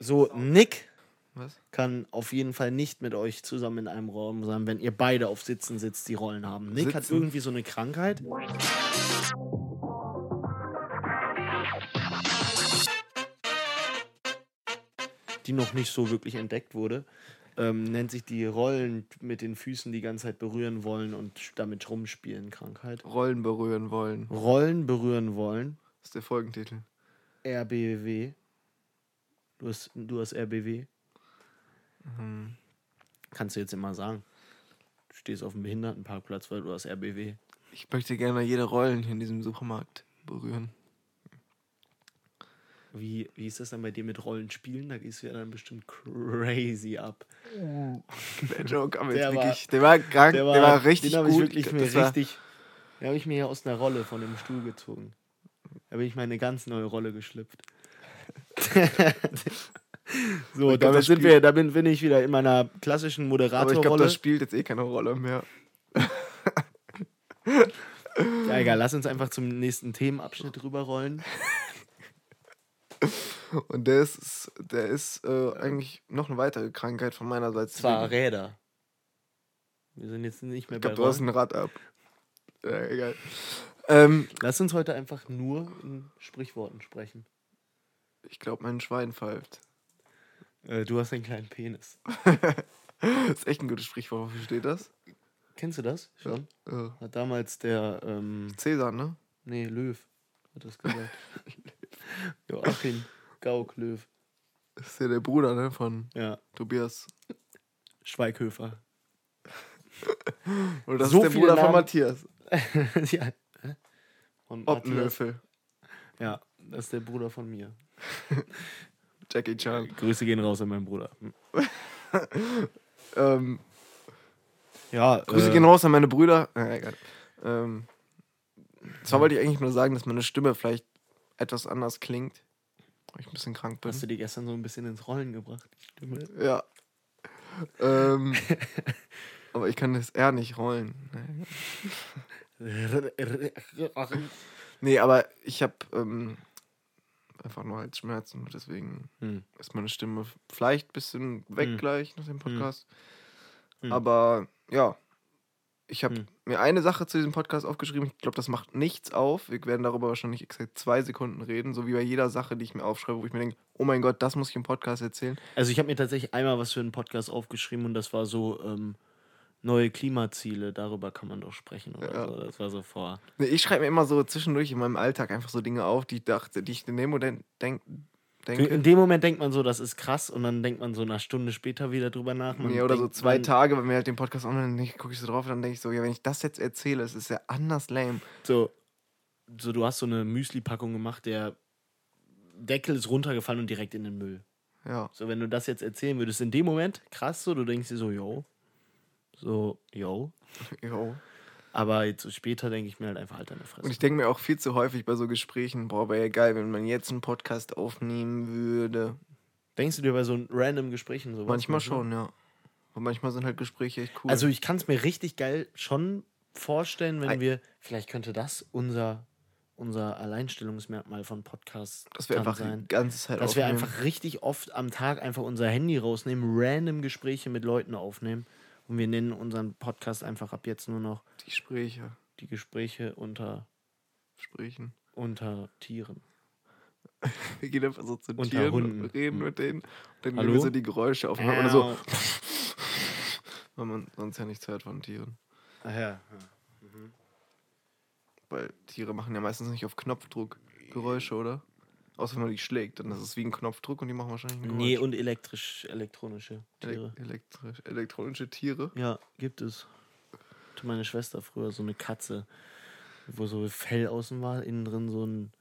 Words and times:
So, 0.00 0.30
Nick 0.34 0.88
Was? 1.34 1.60
kann 1.72 2.06
auf 2.12 2.32
jeden 2.32 2.52
Fall 2.52 2.70
nicht 2.70 3.02
mit 3.02 3.14
euch 3.14 3.42
zusammen 3.42 3.78
in 3.78 3.88
einem 3.88 4.08
Raum 4.10 4.44
sein, 4.44 4.66
wenn 4.66 4.78
ihr 4.78 4.92
beide 4.96 5.28
auf 5.28 5.42
Sitzen 5.42 5.78
sitzt, 5.78 6.08
die 6.08 6.14
Rollen 6.14 6.46
haben. 6.46 6.72
Nick 6.72 6.94
hat 6.94 7.02
Sitzen? 7.04 7.14
irgendwie 7.14 7.40
so 7.40 7.50
eine 7.50 7.62
Krankheit. 7.64 8.22
Die 15.46 15.52
noch 15.52 15.72
nicht 15.72 15.90
so 15.92 16.10
wirklich 16.10 16.34
entdeckt 16.34 16.74
wurde. 16.74 17.04
Ähm, 17.56 17.84
nennt 17.84 18.10
sich 18.10 18.24
die 18.24 18.44
Rollen 18.44 19.06
mit 19.20 19.40
den 19.40 19.56
Füßen 19.56 19.90
die 19.90 20.00
ganze 20.00 20.26
Zeit 20.26 20.38
berühren 20.38 20.84
wollen 20.84 21.14
und 21.14 21.52
damit 21.56 21.88
rumspielen 21.90 22.50
Krankheit. 22.50 23.04
Rollen 23.04 23.42
berühren 23.42 23.90
wollen. 23.90 24.28
Rollen 24.30 24.86
berühren 24.86 25.34
wollen. 25.34 25.78
Das 26.02 26.10
ist 26.10 26.14
der 26.14 26.22
Folgentitel. 26.22 26.76
RBW. 27.44 28.32
Du 29.58 29.68
hast, 29.68 29.90
du 29.94 30.20
hast 30.20 30.34
RBW. 30.34 30.84
Mhm. 32.18 32.54
Kannst 33.30 33.56
du 33.56 33.60
jetzt 33.60 33.72
immer 33.72 33.94
sagen. 33.94 34.22
Du 35.08 35.16
stehst 35.16 35.42
auf 35.42 35.52
dem 35.52 35.62
Behindertenparkplatz, 35.62 36.50
weil 36.50 36.62
du 36.62 36.72
hast 36.72 36.86
RBW. 36.86 37.34
Ich 37.72 37.88
möchte 37.90 38.16
gerne 38.16 38.40
jede 38.42 38.62
Rollen 38.64 39.02
hier 39.02 39.12
in 39.12 39.20
diesem 39.20 39.42
Supermarkt 39.42 40.04
berühren. 40.24 40.70
Wie, 42.94 43.28
wie 43.34 43.46
ist 43.46 43.60
das 43.60 43.70
dann 43.70 43.82
bei 43.82 43.90
dir 43.90 44.02
mit 44.02 44.24
Rollenspielen? 44.24 44.88
Da 44.88 44.98
gehst 44.98 45.22
du 45.22 45.26
ja 45.26 45.34
dann 45.34 45.50
bestimmt 45.50 45.86
crazy 45.86 46.96
ab. 46.96 47.26
Der 47.54 48.64
Joke, 48.64 48.98
aber 48.98 49.12
Der 49.12 49.26
jetzt 49.26 49.36
war- 49.36 49.44
wirklich, 49.44 49.66
der 49.68 49.82
war 49.82 49.98
krank, 49.98 50.32
der 50.32 50.46
war, 50.46 50.84
richtig 50.84 51.10
den 51.12 51.20
hab 51.20 51.26
ich 51.26 51.32
gut. 51.34 51.42
wirklich 51.42 51.72
mir 51.72 51.94
war- 51.94 52.06
richtig, 52.06 52.38
den 53.00 53.08
habe 53.08 53.16
ich 53.16 53.26
mir 53.26 53.38
ja 53.38 53.44
aus 53.46 53.66
einer 53.66 53.76
Rolle 53.76 54.04
von 54.04 54.20
dem 54.20 54.36
Stuhl 54.38 54.62
gezogen. 54.62 55.12
Da 55.90 55.96
bin 55.98 56.06
ich 56.06 56.16
meine 56.16 56.38
ganz 56.38 56.66
neue 56.66 56.84
Rolle 56.84 57.12
geschlüpft. 57.12 57.62
so, 60.54 60.66
glaub, 60.68 60.80
damit 60.80 61.04
sind 61.04 61.22
wir, 61.22 61.40
da 61.40 61.52
bin, 61.52 61.72
bin 61.72 61.86
ich 61.86 62.02
wieder 62.02 62.22
in 62.22 62.30
meiner 62.30 62.68
klassischen 62.80 63.30
aber 63.32 63.42
ich 63.42 63.50
glaube, 63.50 63.66
Moderatorrolle. 63.68 64.04
das 64.04 64.14
spielt 64.14 64.40
jetzt 64.40 64.54
eh 64.54 64.62
keine 64.62 64.82
Rolle 64.82 65.14
mehr. 65.16 65.42
Ja, 68.48 68.58
egal, 68.58 68.78
lass 68.78 68.94
uns 68.94 69.06
einfach 69.06 69.28
zum 69.30 69.48
nächsten 69.48 69.92
Themenabschnitt 69.92 70.62
rüberrollen. 70.62 71.22
Und 73.68 73.86
der 73.86 74.02
ist, 74.02 74.52
der 74.60 74.86
ist 74.86 75.24
äh, 75.24 75.52
eigentlich 75.54 76.02
noch 76.08 76.28
eine 76.28 76.36
weitere 76.36 76.70
Krankheit 76.70 77.14
von 77.14 77.28
meiner 77.28 77.52
Seite. 77.52 77.70
Zwar 77.70 78.10
Räder. 78.10 78.58
Wir 79.94 80.10
sind 80.10 80.24
jetzt 80.24 80.42
nicht 80.42 80.70
mehr 80.70 80.78
ich 80.78 80.82
bei 80.82 80.88
glaube, 80.88 80.96
du 80.96 81.06
hast 81.06 81.20
Rollen. 81.20 81.30
ein 81.30 81.34
Rad 81.34 81.54
ab. 81.54 81.70
Ja, 82.64 82.86
egal. 82.86 83.14
Ähm, 83.88 84.28
Lass 84.42 84.60
uns 84.60 84.74
heute 84.74 84.94
einfach 84.94 85.28
nur 85.28 85.72
in 85.82 86.10
Sprichworten 86.18 86.82
sprechen. 86.82 87.24
Ich 88.28 88.38
glaube, 88.38 88.62
mein 88.62 88.80
Schwein 88.80 89.12
pfeift. 89.12 89.60
Äh, 90.62 90.84
du 90.84 90.98
hast 90.98 91.12
einen 91.12 91.22
kleinen 91.22 91.48
Penis. 91.48 91.98
Das 93.00 93.02
ist 93.40 93.46
echt 93.46 93.62
ein 93.62 93.68
gutes 93.68 93.86
Sprichwort. 93.86 94.30
Wofür 94.30 94.42
steht 94.42 94.64
das? 94.64 94.90
Kennst 95.56 95.78
du 95.78 95.82
das 95.82 96.10
schon? 96.16 96.46
Äh, 96.66 96.90
Hat 97.00 97.16
damals 97.16 97.58
der, 97.58 98.00
ähm, 98.04 98.52
Cäsar, 98.56 98.92
ne? 98.92 99.16
nee, 99.44 99.64
Löw 99.66 99.98
hat 100.54 100.64
das 100.64 100.78
gesagt. 100.78 101.10
Joachim 102.48 103.04
Gauck 103.40 103.76
Löw. 103.76 104.06
Das 104.74 104.86
ist 104.86 105.00
ja 105.00 105.08
der 105.08 105.20
Bruder, 105.20 105.54
ne? 105.54 105.70
Von 105.70 106.08
Ja, 106.14 106.38
Tobias. 106.54 107.06
Schweighöfer. 108.02 108.82
Oder 110.86 110.98
das 110.98 111.10
So 111.10 111.24
ist 111.24 111.32
der 111.34 111.38
Bruder 111.40 111.54
von 111.56 111.62
Namen. 111.64 111.72
Matthias. 111.74 112.28
ja. 113.12 113.32
Und 114.46 114.64
Matthias, 114.66 115.18
ja, 116.18 116.40
das 116.58 116.86
ist 116.86 116.92
der 116.92 117.00
Bruder 117.00 117.28
von 117.30 117.48
mir. 117.50 117.74
Jackie 119.32 119.56
Chan. 119.56 119.88
Grüße 119.96 120.24
gehen 120.24 120.40
raus 120.40 120.60
an 120.60 120.68
meinen 120.68 120.84
Bruder. 120.84 121.10
Hm. 121.20 121.32
Ähm, 123.16 123.58
Ja, 124.92 125.22
Grüße 125.26 125.48
äh, 125.48 125.52
gehen 125.52 125.64
raus 125.64 125.84
an 125.84 125.90
meine 125.90 126.08
Brüder. 126.08 126.48
Ja, 126.56 126.72
egal. 126.74 126.94
Ähm, 127.44 127.86
zwar 129.02 129.20
wollte 129.20 129.34
ich 129.34 129.40
eigentlich 129.40 129.60
nur 129.60 129.72
sagen, 129.72 129.94
dass 129.94 130.06
meine 130.06 130.22
Stimme 130.22 130.54
vielleicht 130.54 130.84
etwas 131.36 131.66
anders 131.66 132.00
klingt. 132.00 132.42
Weil 133.12 133.22
ich 133.22 133.26
ein 133.26 133.32
bisschen 133.32 133.54
krank 133.54 133.80
bin. 133.80 133.92
Hast 133.92 134.02
du 134.02 134.06
die 134.06 134.16
gestern 134.16 134.46
so 134.46 134.52
ein 134.52 134.62
bisschen 134.62 134.86
ins 134.86 135.06
Rollen 135.08 135.32
gebracht, 135.32 135.68
die 135.78 135.84
Stimme? 135.84 136.28
Ja. 136.40 136.62
ähm, 137.80 138.34
aber 139.52 139.68
ich 139.68 139.76
kann 139.76 139.94
das 139.94 140.10
R 140.10 140.32
nicht 140.32 140.58
rollen. 140.58 140.94
Nee, 144.80 144.98
aber 144.98 145.26
ich 145.44 145.62
habe 145.62 145.74
ähm, 145.92 146.36
einfach 147.48 147.64
nur 147.64 147.78
Halsschmerzen 147.78 148.42
und 148.42 148.54
deswegen 148.54 149.08
Hm. 149.20 149.42
ist 149.58 149.74
meine 149.74 149.88
Stimme 149.88 150.24
vielleicht 150.52 150.90
ein 150.90 150.92
bisschen 150.92 151.44
weg 151.48 151.68
Hm. 151.70 151.76
gleich 151.78 152.16
nach 152.16 152.26
dem 152.26 152.38
Podcast. 152.38 152.86
Hm. 153.80 153.92
Aber 153.92 154.46
ja, 154.70 154.96
ich 155.90 156.04
habe 156.04 156.16
Hm. 156.16 156.26
mir 156.44 156.60
eine 156.60 156.82
Sache 156.82 157.06
zu 157.06 157.16
diesem 157.16 157.32
Podcast 157.32 157.64
aufgeschrieben. 157.64 158.08
Ich 158.08 158.18
glaube, 158.18 158.36
das 158.36 158.48
macht 158.48 158.74
nichts 158.74 159.12
auf. 159.12 159.48
Wir 159.48 159.64
werden 159.64 159.82
darüber 159.82 160.08
wahrscheinlich 160.08 160.42
exakt 160.42 160.78
zwei 160.78 161.00
Sekunden 161.02 161.40
reden, 161.40 161.72
so 161.72 161.86
wie 161.86 161.94
bei 161.94 162.02
jeder 162.02 162.28
Sache, 162.28 162.56
die 162.56 162.64
ich 162.64 162.74
mir 162.74 162.84
aufschreibe, 162.84 163.18
wo 163.20 163.24
ich 163.26 163.32
mir 163.32 163.38
denke, 163.38 163.56
oh 163.74 163.84
mein 163.84 164.02
Gott, 164.02 164.20
das 164.22 164.36
muss 164.36 164.50
ich 164.50 164.56
im 164.56 164.64
Podcast 164.64 165.00
erzählen. 165.00 165.38
Also 165.56 165.70
ich 165.72 165.78
habe 165.78 165.86
mir 165.86 165.96
tatsächlich 165.96 166.34
einmal 166.34 166.58
was 166.58 166.72
für 166.74 166.80
einen 166.80 166.92
Podcast 166.92 167.30
aufgeschrieben 167.30 167.86
und 167.86 167.94
das 167.94 168.12
war 168.12 168.26
so 168.26 168.62
ähm, 168.62 168.96
neue 169.62 169.90
Klimaziele, 169.90 170.72
darüber 170.72 171.10
kann 171.10 171.28
man 171.28 171.40
doch 171.40 171.52
sprechen 171.52 171.94
oder 171.94 172.12
Ja. 172.14 172.26
so. 172.28 172.36
Das 172.40 172.60
war 172.60 172.70
so 172.70 172.82
vor. 172.82 173.20
Nee, 173.38 173.46
ich 173.46 173.62
schreibe 173.62 173.80
mir 173.82 173.88
immer 173.88 174.04
so 174.04 174.22
zwischendurch 174.22 174.70
in 174.70 174.78
meinem 174.78 174.96
Alltag 174.96 175.30
einfach 175.30 175.48
so 175.48 175.60
Dinge 175.60 175.84
auf, 175.84 176.04
die 176.06 176.16
ich 176.16 176.24
dachte, 176.24 176.62
die 176.62 176.72
ich 176.72 176.86
in 176.86 176.96
dem 176.96 177.10
Moment 177.10 177.44
denk, 177.60 177.82
denke. 178.46 178.66
In 178.66 178.82
dem 178.82 178.98
Moment 178.98 179.24
denkt 179.24 179.40
man 179.40 179.50
so, 179.50 179.62
das 179.62 179.80
ist 179.80 179.96
krass 179.96 180.30
und 180.30 180.42
dann 180.44 180.62
denkt 180.62 180.80
man 180.80 180.94
so 180.94 181.02
eine 181.02 181.18
Stunde 181.18 181.52
später 181.52 181.90
wieder 181.90 182.10
drüber 182.10 182.34
nach. 182.34 182.56
Man 182.56 182.68
Nee, 182.68 182.82
oder 182.82 182.96
so 182.96 183.08
zwei 183.08 183.34
man, 183.34 183.42
Tage, 183.42 183.76
wenn 183.76 183.88
wir 183.88 183.96
halt 183.96 184.06
den 184.06 184.16
Podcast 184.16 184.44
online 184.46 184.86
gucke 184.96 185.12
ich 185.12 185.20
so 185.20 185.26
drauf 185.26 185.44
und 185.46 185.50
dann 185.50 185.62
denke 185.62 185.74
ich 185.74 185.80
so, 185.80 185.90
ja, 185.90 186.02
wenn 186.02 186.12
ich 186.12 186.22
das 186.22 186.42
jetzt 186.42 186.60
erzähle, 186.60 187.02
es 187.02 187.14
ist 187.14 187.28
ja 187.28 187.40
anders 187.48 187.90
lame. 187.90 188.20
So, 188.44 188.70
so, 189.60 189.72
du 189.72 189.84
hast 189.84 189.98
so 189.98 190.06
eine 190.06 190.24
Müsli-Packung 190.24 190.92
gemacht, 190.92 191.26
der 191.26 191.56
Deckel 192.54 192.96
ist 192.96 193.08
runtergefallen 193.10 193.60
und 193.60 193.70
direkt 193.70 193.94
in 193.94 194.04
den 194.04 194.18
Müll. 194.18 194.44
Ja. 194.84 195.10
So, 195.12 195.26
wenn 195.28 195.40
du 195.40 195.48
das 195.48 195.66
jetzt 195.66 195.82
erzählen 195.82 196.18
würdest, 196.18 196.40
in 196.40 196.50
dem 196.50 196.64
Moment, 196.64 197.02
krass 197.10 197.44
so, 197.44 197.54
du 197.54 197.64
denkst 197.64 197.88
dir 197.88 197.96
so, 197.96 198.10
yo. 198.10 198.44
So, 199.40 199.78
yo. 199.92 200.32
Jo. 200.82 201.14
Aber 201.72 202.04
jetzt 202.04 202.22
so 202.22 202.30
später 202.30 202.70
denke 202.70 202.88
ich 202.88 202.98
mir 202.98 203.08
halt 203.08 203.18
einfach, 203.18 203.36
halt 203.36 203.50
deine 203.50 203.60
Fresse. 203.62 203.84
Und 203.84 203.90
ich 203.90 203.98
denke 203.98 204.16
mir 204.16 204.28
auch 204.28 204.38
viel 204.38 204.58
zu 204.58 204.74
häufig 204.74 205.04
bei 205.04 205.14
so 205.14 205.28
Gesprächen, 205.28 205.86
boah, 205.88 206.08
wäre 206.08 206.22
ja 206.22 206.28
geil, 206.28 206.54
wenn 206.56 206.70
man 206.70 206.86
jetzt 206.86 207.10
einen 207.10 207.20
Podcast 207.20 207.76
aufnehmen 207.76 208.48
würde. 208.48 209.14
Denkst 209.76 209.96
du 209.96 210.02
dir 210.02 210.12
bei 210.12 210.24
so 210.24 210.38
random 210.50 210.90
Gesprächen 210.90 211.34
sowas? 211.36 211.46
Manchmal 211.46 211.80
schon, 211.80 212.10
ja. 212.10 212.30
Und 212.94 213.02
manchmal 213.04 213.30
sind 213.30 213.44
halt 213.44 213.58
Gespräche 213.58 214.00
echt 214.02 214.12
cool. 214.24 214.30
Also 214.30 214.48
ich 214.48 214.60
kann 214.60 214.76
es 214.76 214.88
mir 214.88 215.04
richtig 215.04 215.36
geil 215.36 215.68
schon 215.74 216.24
vorstellen, 216.54 217.20
wenn 217.20 217.28
Ei- 217.28 217.40
wir, 217.40 217.60
vielleicht 217.78 218.08
könnte 218.08 218.32
das 218.32 218.66
unser, 218.72 219.24
unser 219.76 220.16
Alleinstellungsmerkmal 220.18 221.22
von 221.22 221.44
Podcasts 221.44 222.06
dass 222.16 222.28
wir 222.28 222.38
einfach 222.38 222.56
sein. 222.56 222.80
die 222.80 222.88
ganze 222.88 223.18
Zeit 223.18 223.40
Dass 223.40 223.54
wir 223.54 223.64
aufnehmen. 223.66 223.82
einfach 223.84 224.02
richtig 224.02 224.42
oft 224.42 224.74
am 224.74 224.90
Tag 224.90 225.22
einfach 225.22 225.42
unser 225.44 225.68
Handy 225.68 225.98
rausnehmen, 225.98 226.44
random 226.56 227.02
Gespräche 227.02 227.50
mit 227.50 227.64
Leuten 227.64 227.94
aufnehmen. 227.94 228.46
Und 228.88 228.98
wir 228.98 229.06
nennen 229.06 229.32
unseren 229.32 229.74
Podcast 229.74 230.24
einfach 230.24 230.52
ab 230.52 230.66
jetzt 230.66 230.88
nur 230.88 231.00
noch 231.00 231.22
die 231.40 231.46
Gespräche 231.46 232.10
die 232.40 232.46
Gespräche 232.46 233.14
unter, 233.14 233.66
sprechen. 234.36 234.92
unter 235.12 235.68
Tieren. 235.80 236.22
Wir 237.60 237.68
gehen 237.68 237.84
einfach 237.84 238.04
so 238.04 238.16
zu 238.16 238.32
Unter 238.32 238.50
Tieren 238.50 238.72
Hunden. 238.72 239.02
und 239.02 239.14
reden 239.14 239.38
mit 239.38 239.58
denen. 239.58 239.80
Und 239.80 239.86
dann 240.22 240.36
Hallo? 240.36 240.42
nehmen 240.42 240.54
wir 240.54 240.60
so 240.60 240.70
die 240.70 240.82
Geräusche 240.82 241.30
auf. 241.30 241.40
Oder 241.40 241.68
so, 241.68 241.96
weil 243.76 243.86
man 243.86 244.06
sonst 244.16 244.38
ja 244.38 244.44
nichts 244.44 244.68
hört 244.68 244.84
von 244.84 245.02
Tieren. 245.02 245.36
Ach 245.82 245.94
ja. 245.94 246.20
Weil 248.50 248.72
Tiere 248.86 249.14
machen 249.14 249.34
ja 249.34 249.40
meistens 249.40 249.68
nicht 249.68 249.84
auf 249.84 249.96
Knopfdruck 249.96 250.58
Geräusche, 250.90 251.34
oder? 251.34 251.62
Außer 252.18 252.34
wenn 252.34 252.42
man 252.42 252.50
die 252.50 252.58
schlägt, 252.58 252.98
dann 252.98 253.12
ist 253.12 253.18
es 253.18 253.36
wie 253.36 253.44
ein 253.44 253.52
Knopfdruck 253.52 254.02
und 254.02 254.08
die 254.08 254.14
machen 254.14 254.30
wahrscheinlich 254.30 254.58
ein 254.58 254.62
Geräusch. 254.64 254.76
Nee, 254.76 254.98
und 254.98 255.14
elektrisch, 255.14 255.86
elektronische 255.88 256.64
Tiere. 256.80 257.12
Elek 257.16 257.20
elektrisch, 257.20 257.82
elektronische 257.84 258.50
Tiere. 258.50 258.90
Ja, 258.96 259.20
gibt 259.38 259.60
es. 259.60 259.86
Hatte 260.72 260.86
meine 260.88 261.04
Schwester 261.04 261.42
früher 261.42 261.70
so 261.70 261.84
eine 261.84 261.94
Katze, 261.94 262.44
wo 263.28 263.46
so 263.46 263.68
Fell 263.68 264.08
außen 264.08 264.42
war, 264.42 264.64
innen 264.64 264.84
drin 264.84 265.08
so 265.10 265.24
ein 265.24 265.52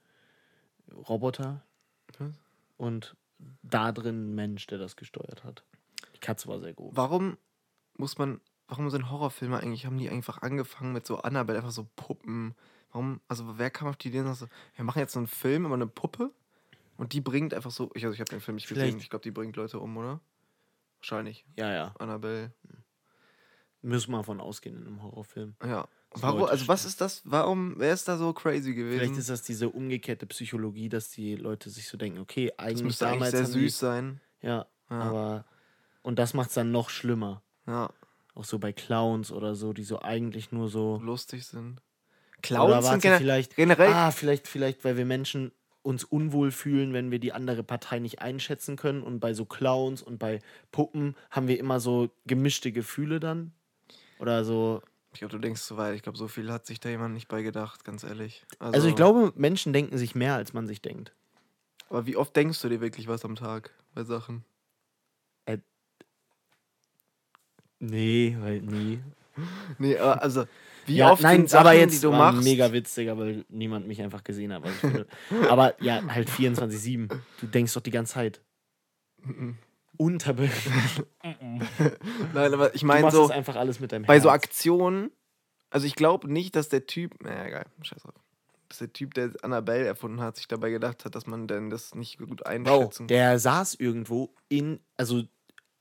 Roboter 0.92 1.62
Was? 2.18 2.34
und 2.78 3.16
da 3.62 3.92
drin 3.92 4.32
ein 4.32 4.36
Mensch, 4.36 4.66
der 4.66 4.80
das 4.80 4.96
gesteuert 4.96 5.44
hat. 5.44 5.64
Die 6.16 6.20
Katze 6.20 6.48
war 6.48 6.60
sehr 6.60 6.74
groß. 6.74 6.96
Warum 6.96 7.38
muss 7.98 8.18
man, 8.18 8.42
warum 8.68 8.90
sind 8.90 9.12
Horrorfilme 9.12 9.60
eigentlich, 9.60 9.86
haben 9.86 10.00
die 10.00 10.10
einfach 10.10 10.42
angefangen 10.42 10.92
mit 10.92 11.06
so 11.06 11.18
Annabelle, 11.18 11.60
einfach 11.60 11.70
so 11.70 11.88
Puppen? 11.96 12.56
Warum, 12.92 13.22
also 13.28 13.60
wer 13.60 13.70
kam 13.70 13.90
auf 13.90 13.98
die 13.98 14.08
Idee, 14.08 14.22
und 14.22 14.34
so, 14.34 14.48
wir 14.76 14.86
machen 14.86 14.98
jetzt 14.98 15.14
so 15.14 15.20
einen 15.20 15.28
Film 15.28 15.66
über 15.66 15.76
eine 15.76 15.86
Puppe 15.86 16.32
und 16.98 17.14
die 17.14 17.22
bringt 17.22 17.54
einfach 17.54 17.72
so, 17.72 17.90
ich, 17.94 18.04
also 18.06 18.14
ich 18.14 18.20
habe 18.20 18.30
den 18.30 18.42
Film 18.42 18.56
nicht 18.56 18.68
gesehen, 18.68 18.84
Vielleicht- 18.90 19.04
ich 19.04 19.10
glaube, 19.10 19.24
die 19.24 19.32
bringt 19.32 19.56
Leute 19.56 19.80
um, 19.80 19.96
oder? 19.98 20.20
Wahrscheinlich. 21.00 21.46
Ja, 21.58 21.72
ja. 21.72 21.96
Annabelle. 22.00 22.52
Müssen 23.82 24.12
wir 24.12 24.24
von 24.24 24.42
ausgehen 24.42 24.76
in 24.76 24.88
einem 24.88 25.04
Horrorfilm. 25.04 25.56
Ja. 25.64 25.88
Das 26.12 26.22
Warum, 26.24 26.46
also 26.46 26.68
was 26.68 26.86
ist 26.86 27.00
das? 27.02 27.22
Warum, 27.26 27.76
wer 27.78 27.94
ist 27.94 28.08
da 28.08 28.18
so 28.18 28.34
crazy 28.34 28.74
gewesen? 28.74 28.98
Vielleicht 29.00 29.18
ist 29.20 29.30
das 29.30 29.44
diese 29.44 29.70
umgekehrte 29.70 30.26
Psychologie, 30.26 30.90
dass 30.90 31.10
die 31.12 31.36
Leute 31.36 31.70
sich 31.70 31.88
so 31.88 31.98
denken, 31.98 32.20
okay, 32.20 32.52
das 32.58 32.66
eigentlich 32.66 32.84
müsste 32.84 33.08
eigentlich 33.08 33.18
damals 33.20 33.32
sehr 33.32 33.44
haben 33.44 33.54
die, 33.54 33.60
süß 33.70 33.80
sein. 33.80 34.22
Ja, 34.42 34.66
Ja. 34.90 35.00
aber. 35.02 35.46
Und 36.02 36.18
das 36.18 36.34
macht 36.34 36.50
es 36.50 36.56
dann 36.56 36.72
noch 36.72 36.90
schlimmer. 36.90 37.44
Ja, 37.68 37.90
Auch 38.34 38.46
so 38.46 38.58
bei 38.60 38.72
Clowns 38.72 39.32
oder 39.32 39.54
so, 39.56 39.74
die 39.74 39.84
so 39.84 40.02
eigentlich 40.02 40.52
nur 40.54 40.70
so. 40.70 41.00
lustig 41.04 41.46
sind. 41.46 41.82
Clowns 42.42 42.88
sind 42.88 43.02
gener 43.02 43.18
vielleicht, 43.18 43.56
generell. 43.56 43.92
Ah, 43.92 44.12
vielleicht, 44.12 44.48
vielleicht, 44.48 44.86
weil 44.86 44.96
wir 44.96 45.06
Menschen 45.06 45.52
uns 45.88 46.04
unwohl 46.04 46.52
fühlen, 46.52 46.92
wenn 46.92 47.12
wir 47.12 47.20
die 47.20 47.32
andere 47.32 47.64
Partei 47.64 48.00
nicht 48.00 48.22
einschätzen 48.22 48.76
können. 48.76 49.02
Und 49.02 49.22
bei 49.22 49.34
so 49.34 49.46
Clowns 49.46 50.02
und 50.04 50.20
bei 50.20 50.42
Puppen 50.72 51.16
haben 51.32 51.48
wir 51.48 51.58
immer 51.58 51.80
so 51.80 52.10
gemischte 52.26 52.74
Gefühle 52.74 53.22
dann. 53.22 53.54
Oder 54.20 54.44
so. 54.44 54.82
Ich 55.14 55.20
glaube, 55.20 55.32
du 55.32 55.40
denkst 55.40 55.62
zu 55.62 55.78
weit. 55.78 55.96
Ich 55.96 56.04
glaube, 56.04 56.18
so 56.18 56.28
viel 56.28 56.52
hat 56.52 56.66
sich 56.66 56.82
da 56.82 56.90
jemand 56.90 57.14
nicht 57.14 57.30
bei 57.30 57.42
gedacht, 57.42 57.86
ganz 57.86 58.04
ehrlich. 58.04 58.46
Also, 58.60 58.90
ich 58.90 58.96
glaube, 58.96 59.32
Menschen 59.36 59.72
denken 59.72 59.98
sich 59.98 60.14
mehr, 60.14 60.36
als 60.36 60.54
man 60.54 60.68
sich 60.68 60.82
denkt. 60.82 61.14
Aber 61.90 62.06
wie 62.06 62.18
oft 62.18 62.36
denkst 62.36 62.62
du 62.62 62.68
dir 62.68 62.82
wirklich 62.82 63.08
was 63.08 63.24
am 63.24 63.36
Tag 63.36 63.72
bei 63.96 64.04
Sachen? 64.04 64.44
Nee, 67.80 68.36
weil 68.40 68.62
nie. 68.62 69.00
Nee, 69.78 69.98
aber 69.98 70.24
also, 70.24 70.46
wie 70.88 70.96
ja, 70.98 71.12
oft 71.12 71.22
nein, 71.22 71.42
sind 71.42 71.50
Sachen, 71.50 71.68
aber 71.68 71.74
jetzt 71.76 71.96
die 71.96 72.02
du 72.02 72.12
war 72.12 72.32
machst? 72.32 72.44
mega 72.44 72.72
witziger, 72.72 73.18
weil 73.18 73.46
niemand 73.50 73.88
mich 73.88 74.02
einfach 74.02 74.24
gesehen 74.24 74.54
hat. 74.54 74.64
würde. 74.82 75.08
aber 75.50 75.82
ja, 75.82 76.02
halt 76.08 76.30
24-7. 76.30 77.10
Du 77.40 77.48
denkst 77.48 77.74
doch 77.74 77.82
die 77.82 77.92
ganze 77.92 78.14
Zeit. 78.14 78.42
Mhm. 79.24 79.58
Unterbe. 79.98 80.50
Nein, 82.34 82.54
aber 82.54 82.76
ich 82.76 82.84
meine 82.84 83.12
so, 83.12 83.30
einfach 83.30 83.56
alles 83.56 83.80
mit 83.80 83.92
deinem 83.92 84.06
bei 84.06 84.20
so 84.20 84.30
Herz. 84.30 84.44
Aktionen, 84.44 85.12
also 85.70 85.88
ich 85.88 85.96
glaube 85.96 86.32
nicht, 86.32 86.56
dass 86.56 86.70
der 86.70 86.86
Typ, 86.86 87.22
naja, 87.24 87.46
egal, 87.46 87.66
scheiß 87.82 88.04
drauf, 88.04 88.14
dass 88.70 88.78
der 88.78 88.94
Typ, 88.94 89.14
der 89.14 89.32
Annabelle 89.42 89.86
erfunden 89.86 90.22
hat, 90.22 90.36
sich 90.36 90.48
dabei 90.48 90.70
gedacht 90.70 91.04
hat, 91.04 91.16
dass 91.16 91.26
man 91.26 91.48
denn 91.48 91.70
das 91.70 91.96
nicht 91.96 92.20
gut 92.20 92.46
einschätzen 92.46 93.08
der 93.08 93.40
saß 93.40 93.76
irgendwo 93.76 94.34
in, 94.50 94.80
also 94.98 95.24